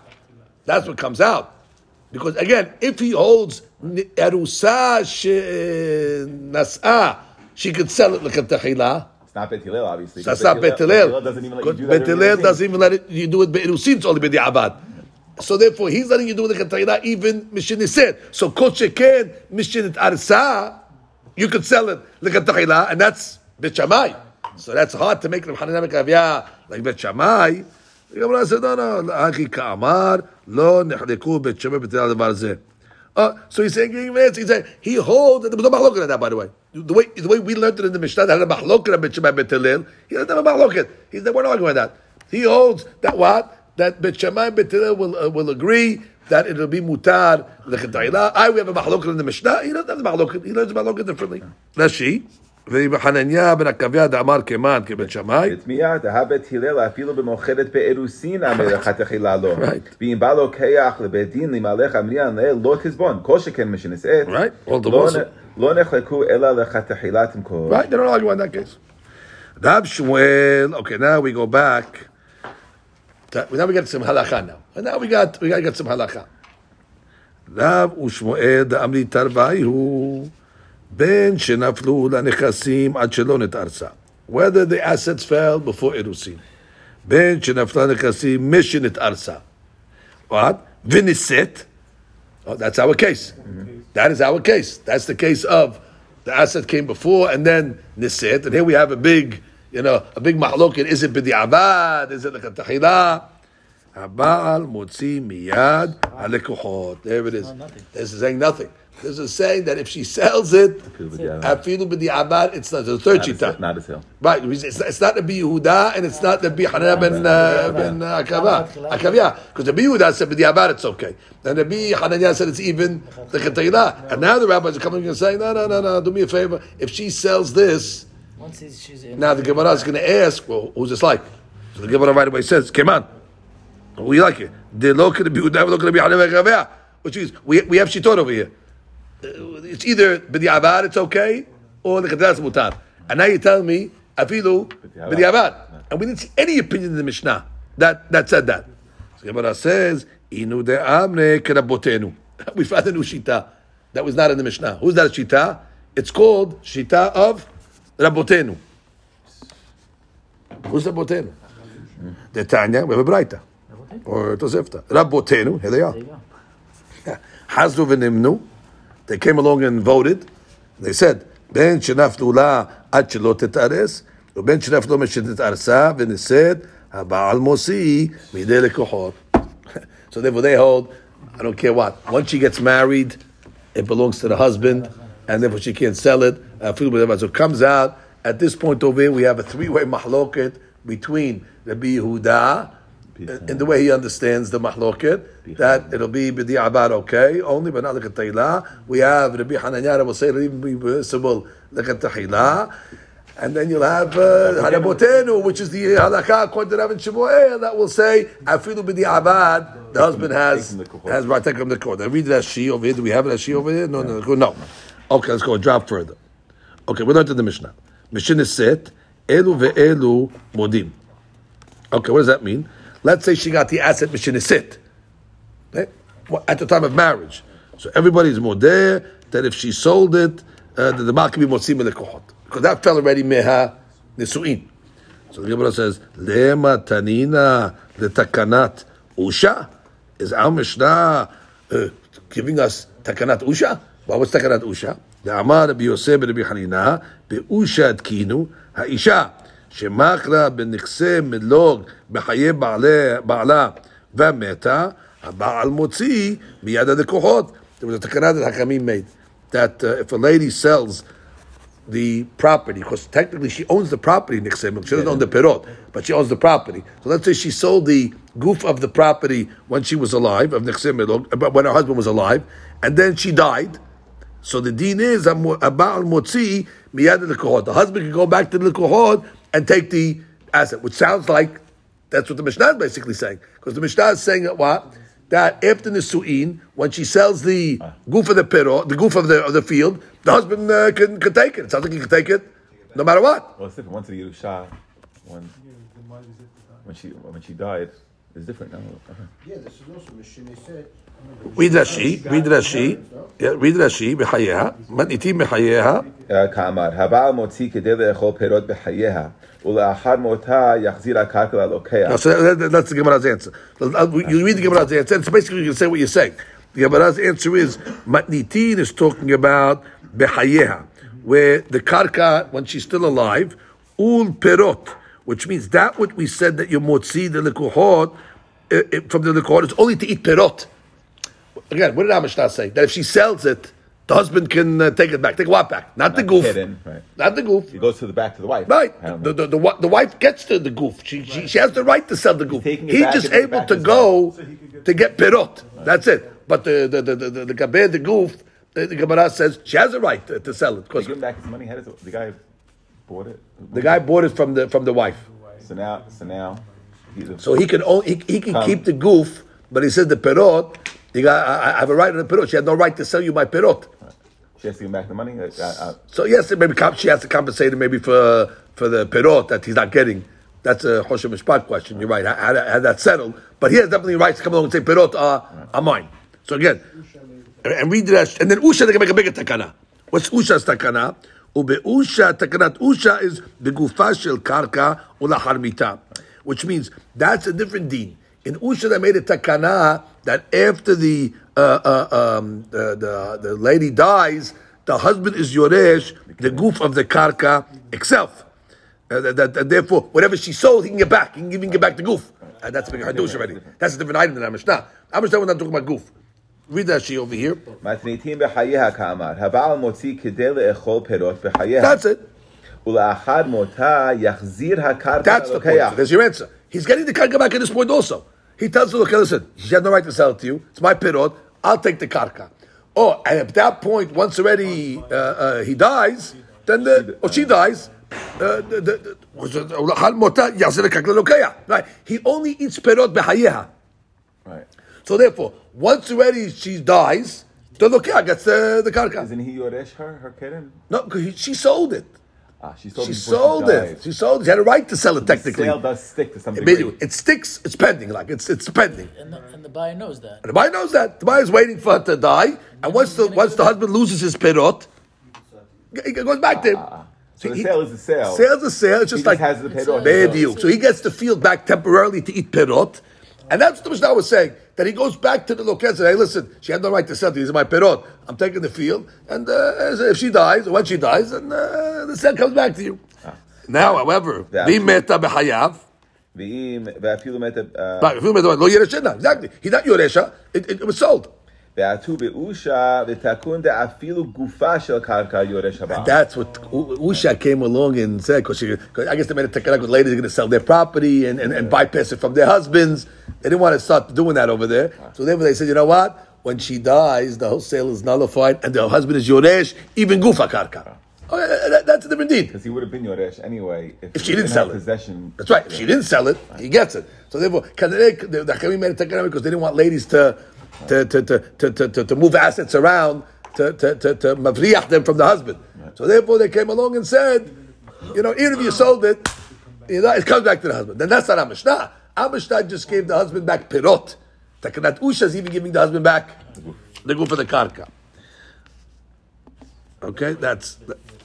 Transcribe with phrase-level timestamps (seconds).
[0.65, 1.53] That's what comes out.
[2.11, 5.01] Because again, if he holds Erusa
[6.51, 7.17] Nas'a,
[7.55, 10.22] she could sell it like a tahila It's not Bet Hillel, obviously.
[10.22, 11.20] That's Bet not Bet Hillel Hillel.
[11.20, 11.90] doesn't even let you Because do that.
[11.98, 12.42] Bet every Hillel day.
[12.42, 14.76] doesn't even let it, you do it be'irusin, it's only b'di'abad.
[15.40, 18.18] So therefore, he's letting you do it like a tahila, even Mishin said.
[18.32, 20.78] So kol sheken, Mishin arsa,
[21.36, 24.12] you could sell it like a tahila, and that's Bet Shammai.
[24.56, 27.62] So that's hard to make Rav Hanan Kavya like Bet Shammai.
[28.12, 30.16] The Gemara said, no, no, אחי כאמר,
[30.48, 32.54] לא נחלקו בית שמאי בית הלל דבר זה.
[33.16, 36.28] Uh, so he's saying, he's saying, he holds, there was no mahloket on that, by
[36.28, 36.48] the way.
[36.74, 39.00] The way, the way we learned it in the Mishnah, that had a mahloket on
[39.00, 40.88] Bet Shammai Bet Hillel, he doesn't have a mahloket.
[41.10, 41.96] He's we're not arguing that.
[42.30, 43.74] He holds that what?
[43.76, 48.32] That Bet Shammai Bet Hillel will, uh, will agree that it'll be mutar l'chetayla.
[48.36, 49.64] I, we have a mahloket in the Mishnah.
[49.64, 50.44] He doesn't have the mahloket.
[50.44, 51.42] He learns the mahloket differently.
[51.74, 52.22] Rashi,
[52.66, 59.00] וחנניה בן עקביה דאמר כמן כבית שמאי, בתמיהה, דהה בית הלל אפילו במאוחדת באירוסין המלאכת
[59.00, 59.52] תחילה לו.
[59.56, 59.94] Right.
[60.00, 64.26] ואם בא לוקח לבית דין למהלך המניין לאל לא תסבון, כל שכן משנסעת.
[64.28, 64.70] Right.
[64.70, 65.26] All the
[65.56, 65.76] לא more so.
[65.76, 67.70] נ- לא נחלקו אלא לכתחילה תמכור.
[67.72, 67.90] Right?
[67.90, 68.76] They don't argue on that case.
[69.62, 70.74] Rab Shmuel.
[70.80, 72.06] Okay, now we go back.
[73.32, 74.58] to- now we got some halacha now.
[74.74, 76.24] And now we got we got to get some halacha.
[77.54, 80.28] Rab Ushmuel דאמרי תרבאי הוא
[80.90, 83.86] בין שנפלו לנכסים עד שלא נתארסה.
[84.32, 86.36] Whether the assets fell before אירוסין.
[87.04, 89.34] בין שנפלה נכסים משנתארסה.
[90.30, 90.34] What?
[90.84, 91.60] ונישאת.
[92.46, 93.32] Oh, that's our case.
[93.95, 94.77] That is our case.
[94.77, 95.79] That's the case of
[96.25, 98.45] the asset came before and then nisit.
[98.45, 99.41] And here we have a big,
[99.71, 100.85] you know, a big mahloket.
[100.85, 102.11] Is it b'di'avad?
[102.11, 103.23] Is it like a tahila?
[103.95, 107.03] Habal motzi miyad alekuchot.
[107.03, 107.53] There it is.
[107.93, 108.69] This is saying nothing.
[109.01, 113.27] This is saying that if she sells it, afilu b'di'avad, it's not the third Not
[113.27, 113.59] a shita.
[113.59, 114.01] Not a sale.
[114.21, 118.23] Right, it's, it's not the Yehuda and it's not the Hanana ben uh, ben uh,
[118.23, 123.03] Akava, Akavia, because the Yehuda said b'diabar it's okay, and the Hananya said it's even
[123.31, 126.11] the Ketayla, and now the rabbis are coming and saying, no, no, no, no, do
[126.11, 128.05] me a favor, if she sells this,
[128.37, 129.19] Once she's in.
[129.19, 131.21] now the Gemara is going to ask, well, who's this like?
[131.75, 133.05] So the Gemara right away says, come on,
[133.97, 134.51] we like it.
[134.71, 136.69] They're not going to be Yehuda, we're not going to be Hanana ben Akavia,
[137.01, 138.51] which is we we have shitot over here.
[139.65, 141.45] It's either b'diabar it's okay
[141.83, 142.77] or the Ketayla is mutar,
[143.09, 147.03] and now you tell me afilu b'diabar, and we didn't see any opinion in the
[147.03, 147.45] Mishnah
[147.77, 148.65] that that said that.
[149.19, 152.13] So Gemara says, "Inu de amre kerabotenu."
[152.55, 153.47] We found a new shita
[153.93, 154.75] that was not in the Mishnah.
[154.75, 155.59] Who's that shita?
[155.95, 157.47] It's called shita of
[157.97, 158.57] Rabotenu.
[160.67, 161.31] Who's Rabotenu?
[162.33, 163.39] The Tanya, we have a Braita.
[164.03, 164.83] Or Tosefta.
[164.83, 165.95] Rabotenu, here they are.
[167.47, 168.41] Hazru v'nimnu.
[169.07, 170.29] They came along and voted.
[170.79, 179.13] They said, Ben Shenaftu La Ben Shenaftu Meshet and they said, Haba'al Mosi Midei Lekohot.
[180.11, 180.93] So therefore they hold,
[181.37, 182.09] I don't care what.
[182.09, 183.17] Once she gets married,
[183.73, 184.89] it belongs to the husband,
[185.27, 186.41] and therefore she can't sell it.
[186.61, 190.55] Uh, so it comes out, at this point over here, we have a three-way mahloket
[190.85, 192.73] between Rabbi Yehuda,
[193.17, 195.25] in the way he understands the mahloket,
[195.57, 198.67] that it'll be b'di abad okay, only, but not like a tayla.
[198.87, 202.73] We have Rabbi Hananyara will say it'll even be permissible like a tahila.
[203.37, 207.75] And then you'll have uh, Harabotenu, which is the halakha according to and Shemuel, that
[207.75, 211.11] will say, Afilu b'di abad, the husband has, Taking the kohot.
[211.11, 212.01] has right, from the court.
[212.01, 212.95] I read that she over here.
[212.95, 213.87] Do we have that she over here?
[213.87, 214.35] No, no, no.
[214.35, 214.55] no.
[215.11, 216.15] Okay, let's go, a drop further.
[216.87, 217.73] Okay, we learned in the Mishnah.
[218.11, 218.91] Mishnah is set,
[219.27, 220.91] Elu ve'elu modim.
[221.91, 222.69] Okay, what does that mean?
[223.05, 224.77] Let's say she got the asset mishinisit
[225.69, 225.91] okay?
[226.31, 226.37] Eh?
[226.47, 227.43] at the time of marriage.
[227.77, 230.43] So everybody's more there that if she sold it,
[230.75, 233.75] uh, the market be more motzim lekohot because that fell already meha
[234.17, 234.67] nisuin.
[235.29, 238.85] So the Gemara says lema tanina letakanat
[239.15, 239.69] usha
[240.17, 241.29] is our Mishnah
[241.71, 241.87] uh,
[242.31, 243.79] giving us takanat usha?
[244.07, 244.97] What was takanat usha?
[245.23, 249.44] The Amar Rabbi Yosef Rabbi Hanina beusha tkinu ha'isha.
[249.74, 252.88] שמכרה בנכסי מלוג בחיי בעלי,
[253.24, 253.68] בעלה
[254.14, 254.88] ומתה,
[255.22, 257.52] הבעל מוציא מיד הלקוחות.
[257.80, 259.06] There was a takana that Hakamim made
[259.52, 261.02] that uh, if a lady sells
[261.88, 264.84] the property, because technically she owns the property, Nixim.
[264.84, 266.84] She doesn't own the perot, but she owns the property.
[267.02, 270.62] So let's say she sold the goof of the property when she was alive, of
[270.62, 270.96] Nixim,
[271.38, 272.44] but when her husband was alive,
[272.82, 273.78] and then she died.
[274.42, 277.64] So the deen is about motzi miyad lekohod.
[277.64, 279.24] The husband can go back to the lekohod
[279.55, 280.19] and take the
[280.53, 281.61] asset, which sounds like
[282.09, 283.39] that's what the Mishnah is basically saying.
[283.55, 284.93] Because the Mishnah is saying that what?
[285.29, 287.79] That after Nisu'in, when she sells the
[288.09, 291.21] goof of the pero, the goof of the, of the field, the husband uh, can,
[291.21, 291.65] can take it.
[291.65, 292.43] It sounds like he can take it
[292.95, 293.57] no matter what.
[293.57, 293.93] Well, it's different.
[293.93, 294.67] Once the Yerusha,
[295.25, 295.49] when
[296.83, 297.91] when she when she died,
[298.35, 298.79] it's different now.
[298.79, 299.23] Uh-huh.
[299.47, 300.87] Yeah, this is also Mishnah said
[301.56, 302.98] read Rashi, read Rashi,
[303.38, 305.98] yeah, read Rashi, בחייה, מתניתים בחייה,
[306.54, 309.28] כאמר, הבעל מוציא כדי לאכול פירות בחייה,
[309.64, 312.08] ולאחר מותה יחזיר הקרקע ללוקח.
[312.10, 313.52] No, so that, that- that's the Gemara's answer.
[313.80, 316.34] Uh, You read the Gemara's answer, it's basically you can say what you're saying.
[316.74, 317.76] The Gemara's answer is,
[318.06, 319.82] Matnitin is talking about
[320.16, 320.84] Behayeha,
[321.24, 323.56] where the karka, when she's still alive,
[323.98, 324.88] ul perot,
[325.24, 328.08] which means that what we said that you motzi the likuhot,
[328.72, 330.66] uh, uh, from the likuhot, it's only to eat perot.
[331.71, 332.69] Again, what did Amishna say?
[332.69, 333.71] That if she sells it,
[334.07, 335.35] the husband can uh, take it back.
[335.35, 335.97] Take what back?
[335.97, 336.45] Not, the goof.
[336.45, 337.01] hidden, right.
[337.17, 337.71] Not the goof.
[337.71, 338.69] He goes to the back to the wife.
[338.69, 338.93] Right.
[339.01, 341.01] The, the, the, the wife gets to the goof.
[341.03, 342.63] She, she, she has the right to sell the goof.
[342.63, 344.31] taking it He's just able back to as go
[344.83, 345.63] to get perot.
[345.83, 346.47] That's it.
[346.47, 348.43] But the the the the, the, the, gaber, the goof,
[348.75, 351.21] the, the Gemara says she has a right to, to sell it because give him
[351.21, 351.65] back his money.
[351.65, 352.33] How does it, the guy
[353.07, 353.39] bought it?
[353.73, 355.17] the guy bought it from the from the wife,
[355.59, 356.57] So now, so now,
[357.15, 358.65] he's a, so he can only, he, he can Come.
[358.67, 360.75] keep the goof, but he says the perot.
[361.15, 362.49] You got, I, I have a right to the perot.
[362.49, 363.87] She had no right to sell you my perot.
[364.59, 365.39] she has to give back the money.
[365.39, 369.47] Uh, uh, So yes, maybe she has to compensate him maybe for for the perot
[369.47, 370.25] that he's not getting.
[370.63, 371.99] That's a Choshen Mishpat question.
[372.01, 372.25] You're right.
[372.25, 375.15] Had, had that settled, but he has definitely rights to come along and say perot
[375.15, 376.09] are, are mine.
[376.43, 376.81] So again,
[377.63, 379.73] and read that, and then Usha they can make a bigger takana.
[380.09, 381.15] What's Usha's takana?
[381.55, 385.97] Ube Usha takanat Usha is the gufa shel karka ulahar mita,
[386.43, 388.17] which means that's a different deen.
[388.45, 393.55] In Usha, they made a takana that after the uh, uh, um, the, the, the
[393.55, 394.53] lady dies,
[394.85, 398.45] the husband is yoresh, the goof of the karka itself.
[399.09, 401.33] Uh, that, that, that, therefore, whatever she sold, he can get back.
[401.35, 402.31] He can, even get back the goof.
[402.61, 403.57] Uh, that's big hadush already.
[403.79, 404.85] That's a different item than our Mishnah.
[405.13, 406.11] Our Mishnah we're not talking about goof.
[406.67, 407.55] Read that she over here.
[411.81, 412.29] That's it.
[415.23, 415.77] That's the point.
[415.89, 416.49] So there's your answer.
[416.69, 418.25] He's getting the karka back at this point also.
[418.57, 420.61] He tells her, okay, listen, she had no right to sell it to you.
[420.71, 421.35] It's my pirot.
[421.63, 422.49] I'll take the karka.
[422.95, 426.35] Oh, and at that point, once already uh, uh, he dies,
[426.65, 427.89] then the, or she dies,
[428.35, 429.17] uh, the, the,
[431.67, 431.85] right?
[432.05, 433.67] He only eats pirot behayeha.
[434.45, 434.67] Right.
[435.03, 437.43] So therefore, once already she dies,
[437.77, 439.23] the lokah gets the, the karka.
[439.25, 440.71] Isn't he yoresh her, her kitten?
[440.89, 442.05] No, because she sold it.
[442.67, 444.03] Ah, she sold, She it sold she it.
[444.03, 444.45] She sold it.
[444.45, 445.65] She had a right to sell it technically.
[445.65, 446.97] The Sale does stick to some It, degree.
[446.99, 447.61] it sticks.
[447.65, 448.09] It's pending.
[448.09, 449.09] Like it's it's pending.
[449.19, 450.37] And the, and the buyer knows that.
[450.43, 451.19] And the buyer knows that.
[451.19, 452.51] The buyer is waiting for her to die,
[452.81, 454.87] and once the once the husband loses his perot,
[455.93, 456.77] it goes back to him.
[456.77, 457.05] Ah, ah, ah.
[457.35, 458.35] So the He- sale is the sale.
[458.35, 459.01] Sale's a sale.
[459.01, 460.03] It's He just just like has the perot.
[460.03, 460.55] bad deal.
[460.57, 463.01] So he gets the field back temporarily to eat perot,
[463.50, 464.52] and that's what the Mishnah was saying.
[464.76, 467.06] That he goes back to the local and says, "Hey, listen, she had no right
[467.06, 468.04] to sell these are my perot.
[468.28, 472.06] I'm taking the field, and uh, if she dies or when she dies, then uh,
[472.06, 472.98] the sale comes back to you."
[473.68, 474.66] Now, however, Yeah.
[474.66, 475.74] the meta behayav.
[476.36, 477.58] ואם, ואפילו מת...
[477.58, 479.48] אה, But if you remember, lo yereshena, exactly.
[479.60, 480.30] He's not yoresha.
[480.54, 481.28] It, it, it was sold.
[481.75, 482.23] That's what
[486.71, 490.23] Usha came along and said, because I guess they made a takanak because ladies going
[490.23, 493.07] to sell their property and, and, and bypass it from their husbands.
[493.41, 494.93] They didn't want to start doing that over there.
[495.13, 496.17] So therefore they said, you know what?
[496.43, 500.47] When she dies, the whole sale is nullified and the husband is Yoresh, even Gufa
[500.49, 500.95] Karka.
[501.27, 502.47] Oh, that, that's a different deed.
[502.47, 503.95] Because he would have been Yoresh anyway.
[504.01, 504.73] If, if she didn't sell it.
[504.73, 505.33] Possession.
[505.37, 505.65] That's right.
[505.65, 507.09] If she didn't sell it, he gets it.
[507.29, 510.37] So therefore, the Hakamim made a takanak because they didn't want ladies to
[510.87, 513.23] to to to to, to, to, to move assets around
[513.55, 515.59] to to to, to mavriach them from the husband.
[515.95, 517.49] So therefore, they came along and said,
[518.13, 519.27] you know, even if you sold it,
[519.87, 520.99] you know, it comes back to the husband.
[520.99, 521.91] Then that's not Amishna.
[522.17, 524.15] Amishna just gave the husband back pirot.
[524.61, 526.31] Takanat Usha is even giving the husband back
[527.05, 527.87] the go for the karka.
[530.01, 530.77] Okay, that's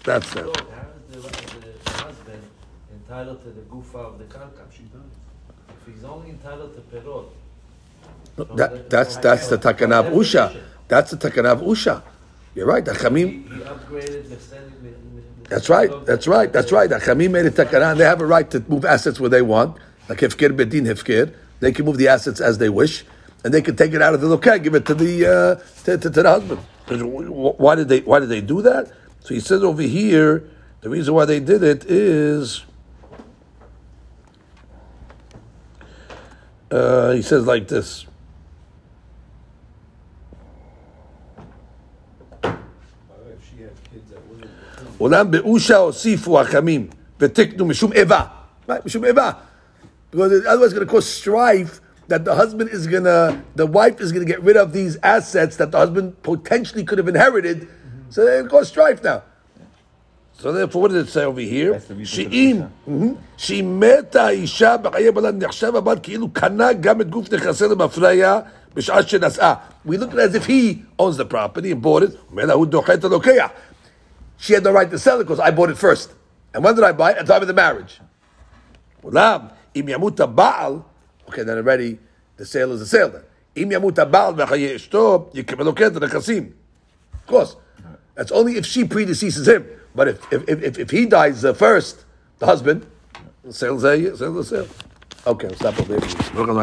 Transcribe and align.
that's 0.04 0.34
it. 0.36 0.44
How 0.44 0.50
is 0.50 0.56
the, 1.10 1.18
the 1.20 1.90
husband 1.90 2.42
entitled 2.92 3.42
to 3.42 3.50
the 3.50 3.62
gufa 3.62 3.96
of 3.96 4.18
the 4.18 4.24
karka? 4.24 4.62
If 4.70 5.94
he's 5.94 6.04
only 6.04 6.30
entitled 6.30 6.74
to 6.74 6.80
perot. 6.96 7.26
That, 8.36 8.88
that's 8.90 9.16
that's 9.16 9.48
the 9.48 9.58
takana 9.58 10.06
of 10.06 10.12
Usha. 10.12 10.56
That's 10.88 11.10
the 11.10 11.16
takana 11.16 11.52
of 11.52 11.60
Usha. 11.60 12.02
You're 12.54 12.66
right. 12.66 12.84
The 12.84 12.94
He, 12.94 12.98
Chamim. 12.98 13.48
That's 15.48 15.68
right. 15.68 15.90
That's 16.06 16.26
right. 16.26 16.52
That's 16.52 16.72
right. 16.72 16.88
The 16.88 16.96
Chamim 16.96 17.32
made 17.32 17.46
a 17.46 17.50
takana, 17.50 17.96
they 17.96 18.04
have 18.04 18.20
a 18.20 18.26
right 18.26 18.50
to 18.50 18.60
move 18.68 18.84
assets 18.84 19.20
where 19.20 19.30
they 19.30 19.42
want. 19.42 19.76
Like 20.08 20.18
Hefker 20.18 20.56
Bedin 20.56 20.86
Hefker, 20.86 21.34
they 21.60 21.72
can 21.72 21.84
move 21.84 21.96
the 21.96 22.08
assets 22.08 22.40
as 22.40 22.58
they 22.58 22.68
wish, 22.68 23.04
and 23.44 23.54
they 23.54 23.62
can 23.62 23.76
take 23.76 23.92
it 23.92 24.02
out 24.02 24.14
of 24.14 24.20
the 24.20 24.26
lokah, 24.26 24.62
give 24.62 24.74
it 24.74 24.86
to 24.86 24.94
the 24.94 25.26
uh, 25.26 25.82
to, 25.84 25.98
to, 25.98 26.10
to 26.10 26.22
the 26.22 26.28
husband. 26.28 26.60
Why 26.88 27.74
did 27.76 27.88
they 27.88 28.00
Why 28.00 28.18
did 28.18 28.28
they 28.28 28.40
do 28.40 28.62
that? 28.62 28.90
So 29.20 29.34
he 29.34 29.40
says 29.40 29.62
over 29.62 29.82
here, 29.82 30.48
the 30.80 30.88
reason 30.88 31.14
why 31.14 31.26
they 31.26 31.38
did 31.38 31.62
it 31.62 31.84
is, 31.84 32.64
uh, 36.70 37.12
he 37.12 37.22
says 37.22 37.46
like 37.46 37.68
this. 37.68 38.06
עולם 44.99 45.31
באושה 45.31 45.77
הוסיפו 45.77 46.41
החמים 46.41 46.87
ותקנו 47.19 47.65
משום 47.65 47.93
איבה. 47.93 48.21
Right? 48.69 48.85
משום 48.85 49.05
איבה. 49.05 49.31
Because 50.11 50.31
otherwise 50.45 50.71
it's 50.71 50.73
going 50.73 50.87
to 50.87 50.91
cause 50.91 51.05
strife 51.05 51.81
that 52.07 52.23
the 52.23 52.35
husband 52.35 52.69
is 52.69 52.87
going 52.87 53.03
to, 53.03 53.41
the 53.55 53.65
wife 53.65 53.99
is 53.99 54.11
going 54.11 54.25
to 54.25 54.31
get 54.31 54.41
rid 54.43 54.57
of 54.57 54.71
these 54.71 54.97
assets 55.03 55.57
that 55.57 55.71
the 55.71 55.77
husband 55.77 56.21
potentially 56.23 56.83
could 56.83 56.97
have 56.97 57.07
inherited. 57.07 57.67
So 58.09 58.23
they're 58.23 58.37
going 58.37 58.45
to 58.45 58.49
cause 58.49 58.67
strife 58.69 59.03
now. 59.03 59.23
So 60.37 60.51
therefore, 60.51 60.83
what 60.83 60.91
did 60.91 61.07
it 61.07 61.09
say 61.09 61.23
over 61.23 61.41
here? 61.41 61.71
That's 61.71 61.85
the 61.85 61.95
reason 61.95 62.25
for 62.25 62.29
the 62.29 62.35
שאם, 62.35 62.61
אישה. 62.87 63.15
שהיא 63.37 63.63
מתה 63.63 64.23
האישה 64.23 64.77
בחיי 64.77 65.11
בעלה 65.11 65.31
נחשב 65.31 65.75
הבעל 65.75 65.97
כאילו 66.03 66.29
קנה 66.29 66.73
גם 66.73 67.01
את 67.01 67.09
גוף 67.09 67.33
נכסיה 67.33 67.67
למפריה 67.67 68.39
בשעה 68.73 69.03
שנשאה. 69.03 69.53
We 69.87 69.97
look 69.97 70.11
at 70.11 70.19
it 70.19 70.19
as 70.19 70.35
if 70.35 70.45
he 70.45 70.83
owns 70.99 71.17
the 71.17 71.25
property 71.25 71.71
and 71.71 71.81
bought 71.81 72.03
it. 72.03 72.15
אומר 72.31 72.45
לה, 72.45 72.53
הוא 72.53 72.65
דוחה 72.65 72.93
את 72.93 73.03
הלוקח. 73.03 73.47
she 74.40 74.54
had 74.54 74.64
the 74.64 74.72
right 74.72 74.90
to 74.90 74.98
sell 74.98 75.20
it 75.20 75.24
because 75.24 75.38
I 75.38 75.50
bought 75.50 75.70
it 75.70 75.78
first. 75.78 76.14
And 76.54 76.64
when 76.64 76.74
did 76.74 76.82
I 76.82 76.92
buy 76.92 77.12
it? 77.12 77.18
At 77.18 77.26
the 77.26 77.32
time 77.34 77.42
of 77.42 77.48
the 77.48 77.54
marriage. 77.54 78.00
Okay, 81.28 81.42
then 81.44 81.58
already 81.58 81.98
the 82.36 82.46
sale 82.46 82.72
is 82.72 82.80
a 82.80 82.86
sale 82.86 83.10
then. 83.10 83.22
Of 87.14 87.26
course. 87.26 87.56
That's 88.14 88.32
only 88.32 88.56
if 88.56 88.66
she 88.66 88.84
predeceases 88.84 89.46
him. 89.46 89.66
But 89.94 90.08
if, 90.08 90.32
if, 90.32 90.48
if, 90.48 90.78
if 90.78 90.90
he 90.90 91.06
dies 91.06 91.44
uh, 91.44 91.52
first, 91.52 92.04
the 92.38 92.46
husband, 92.46 92.86
sells 94.16 94.40
a 94.40 94.44
sale. 94.44 94.68
Okay, 95.26 95.48
we'll 95.48 95.56
stop 95.56 95.78
over 95.78 95.98
there. 95.98 96.08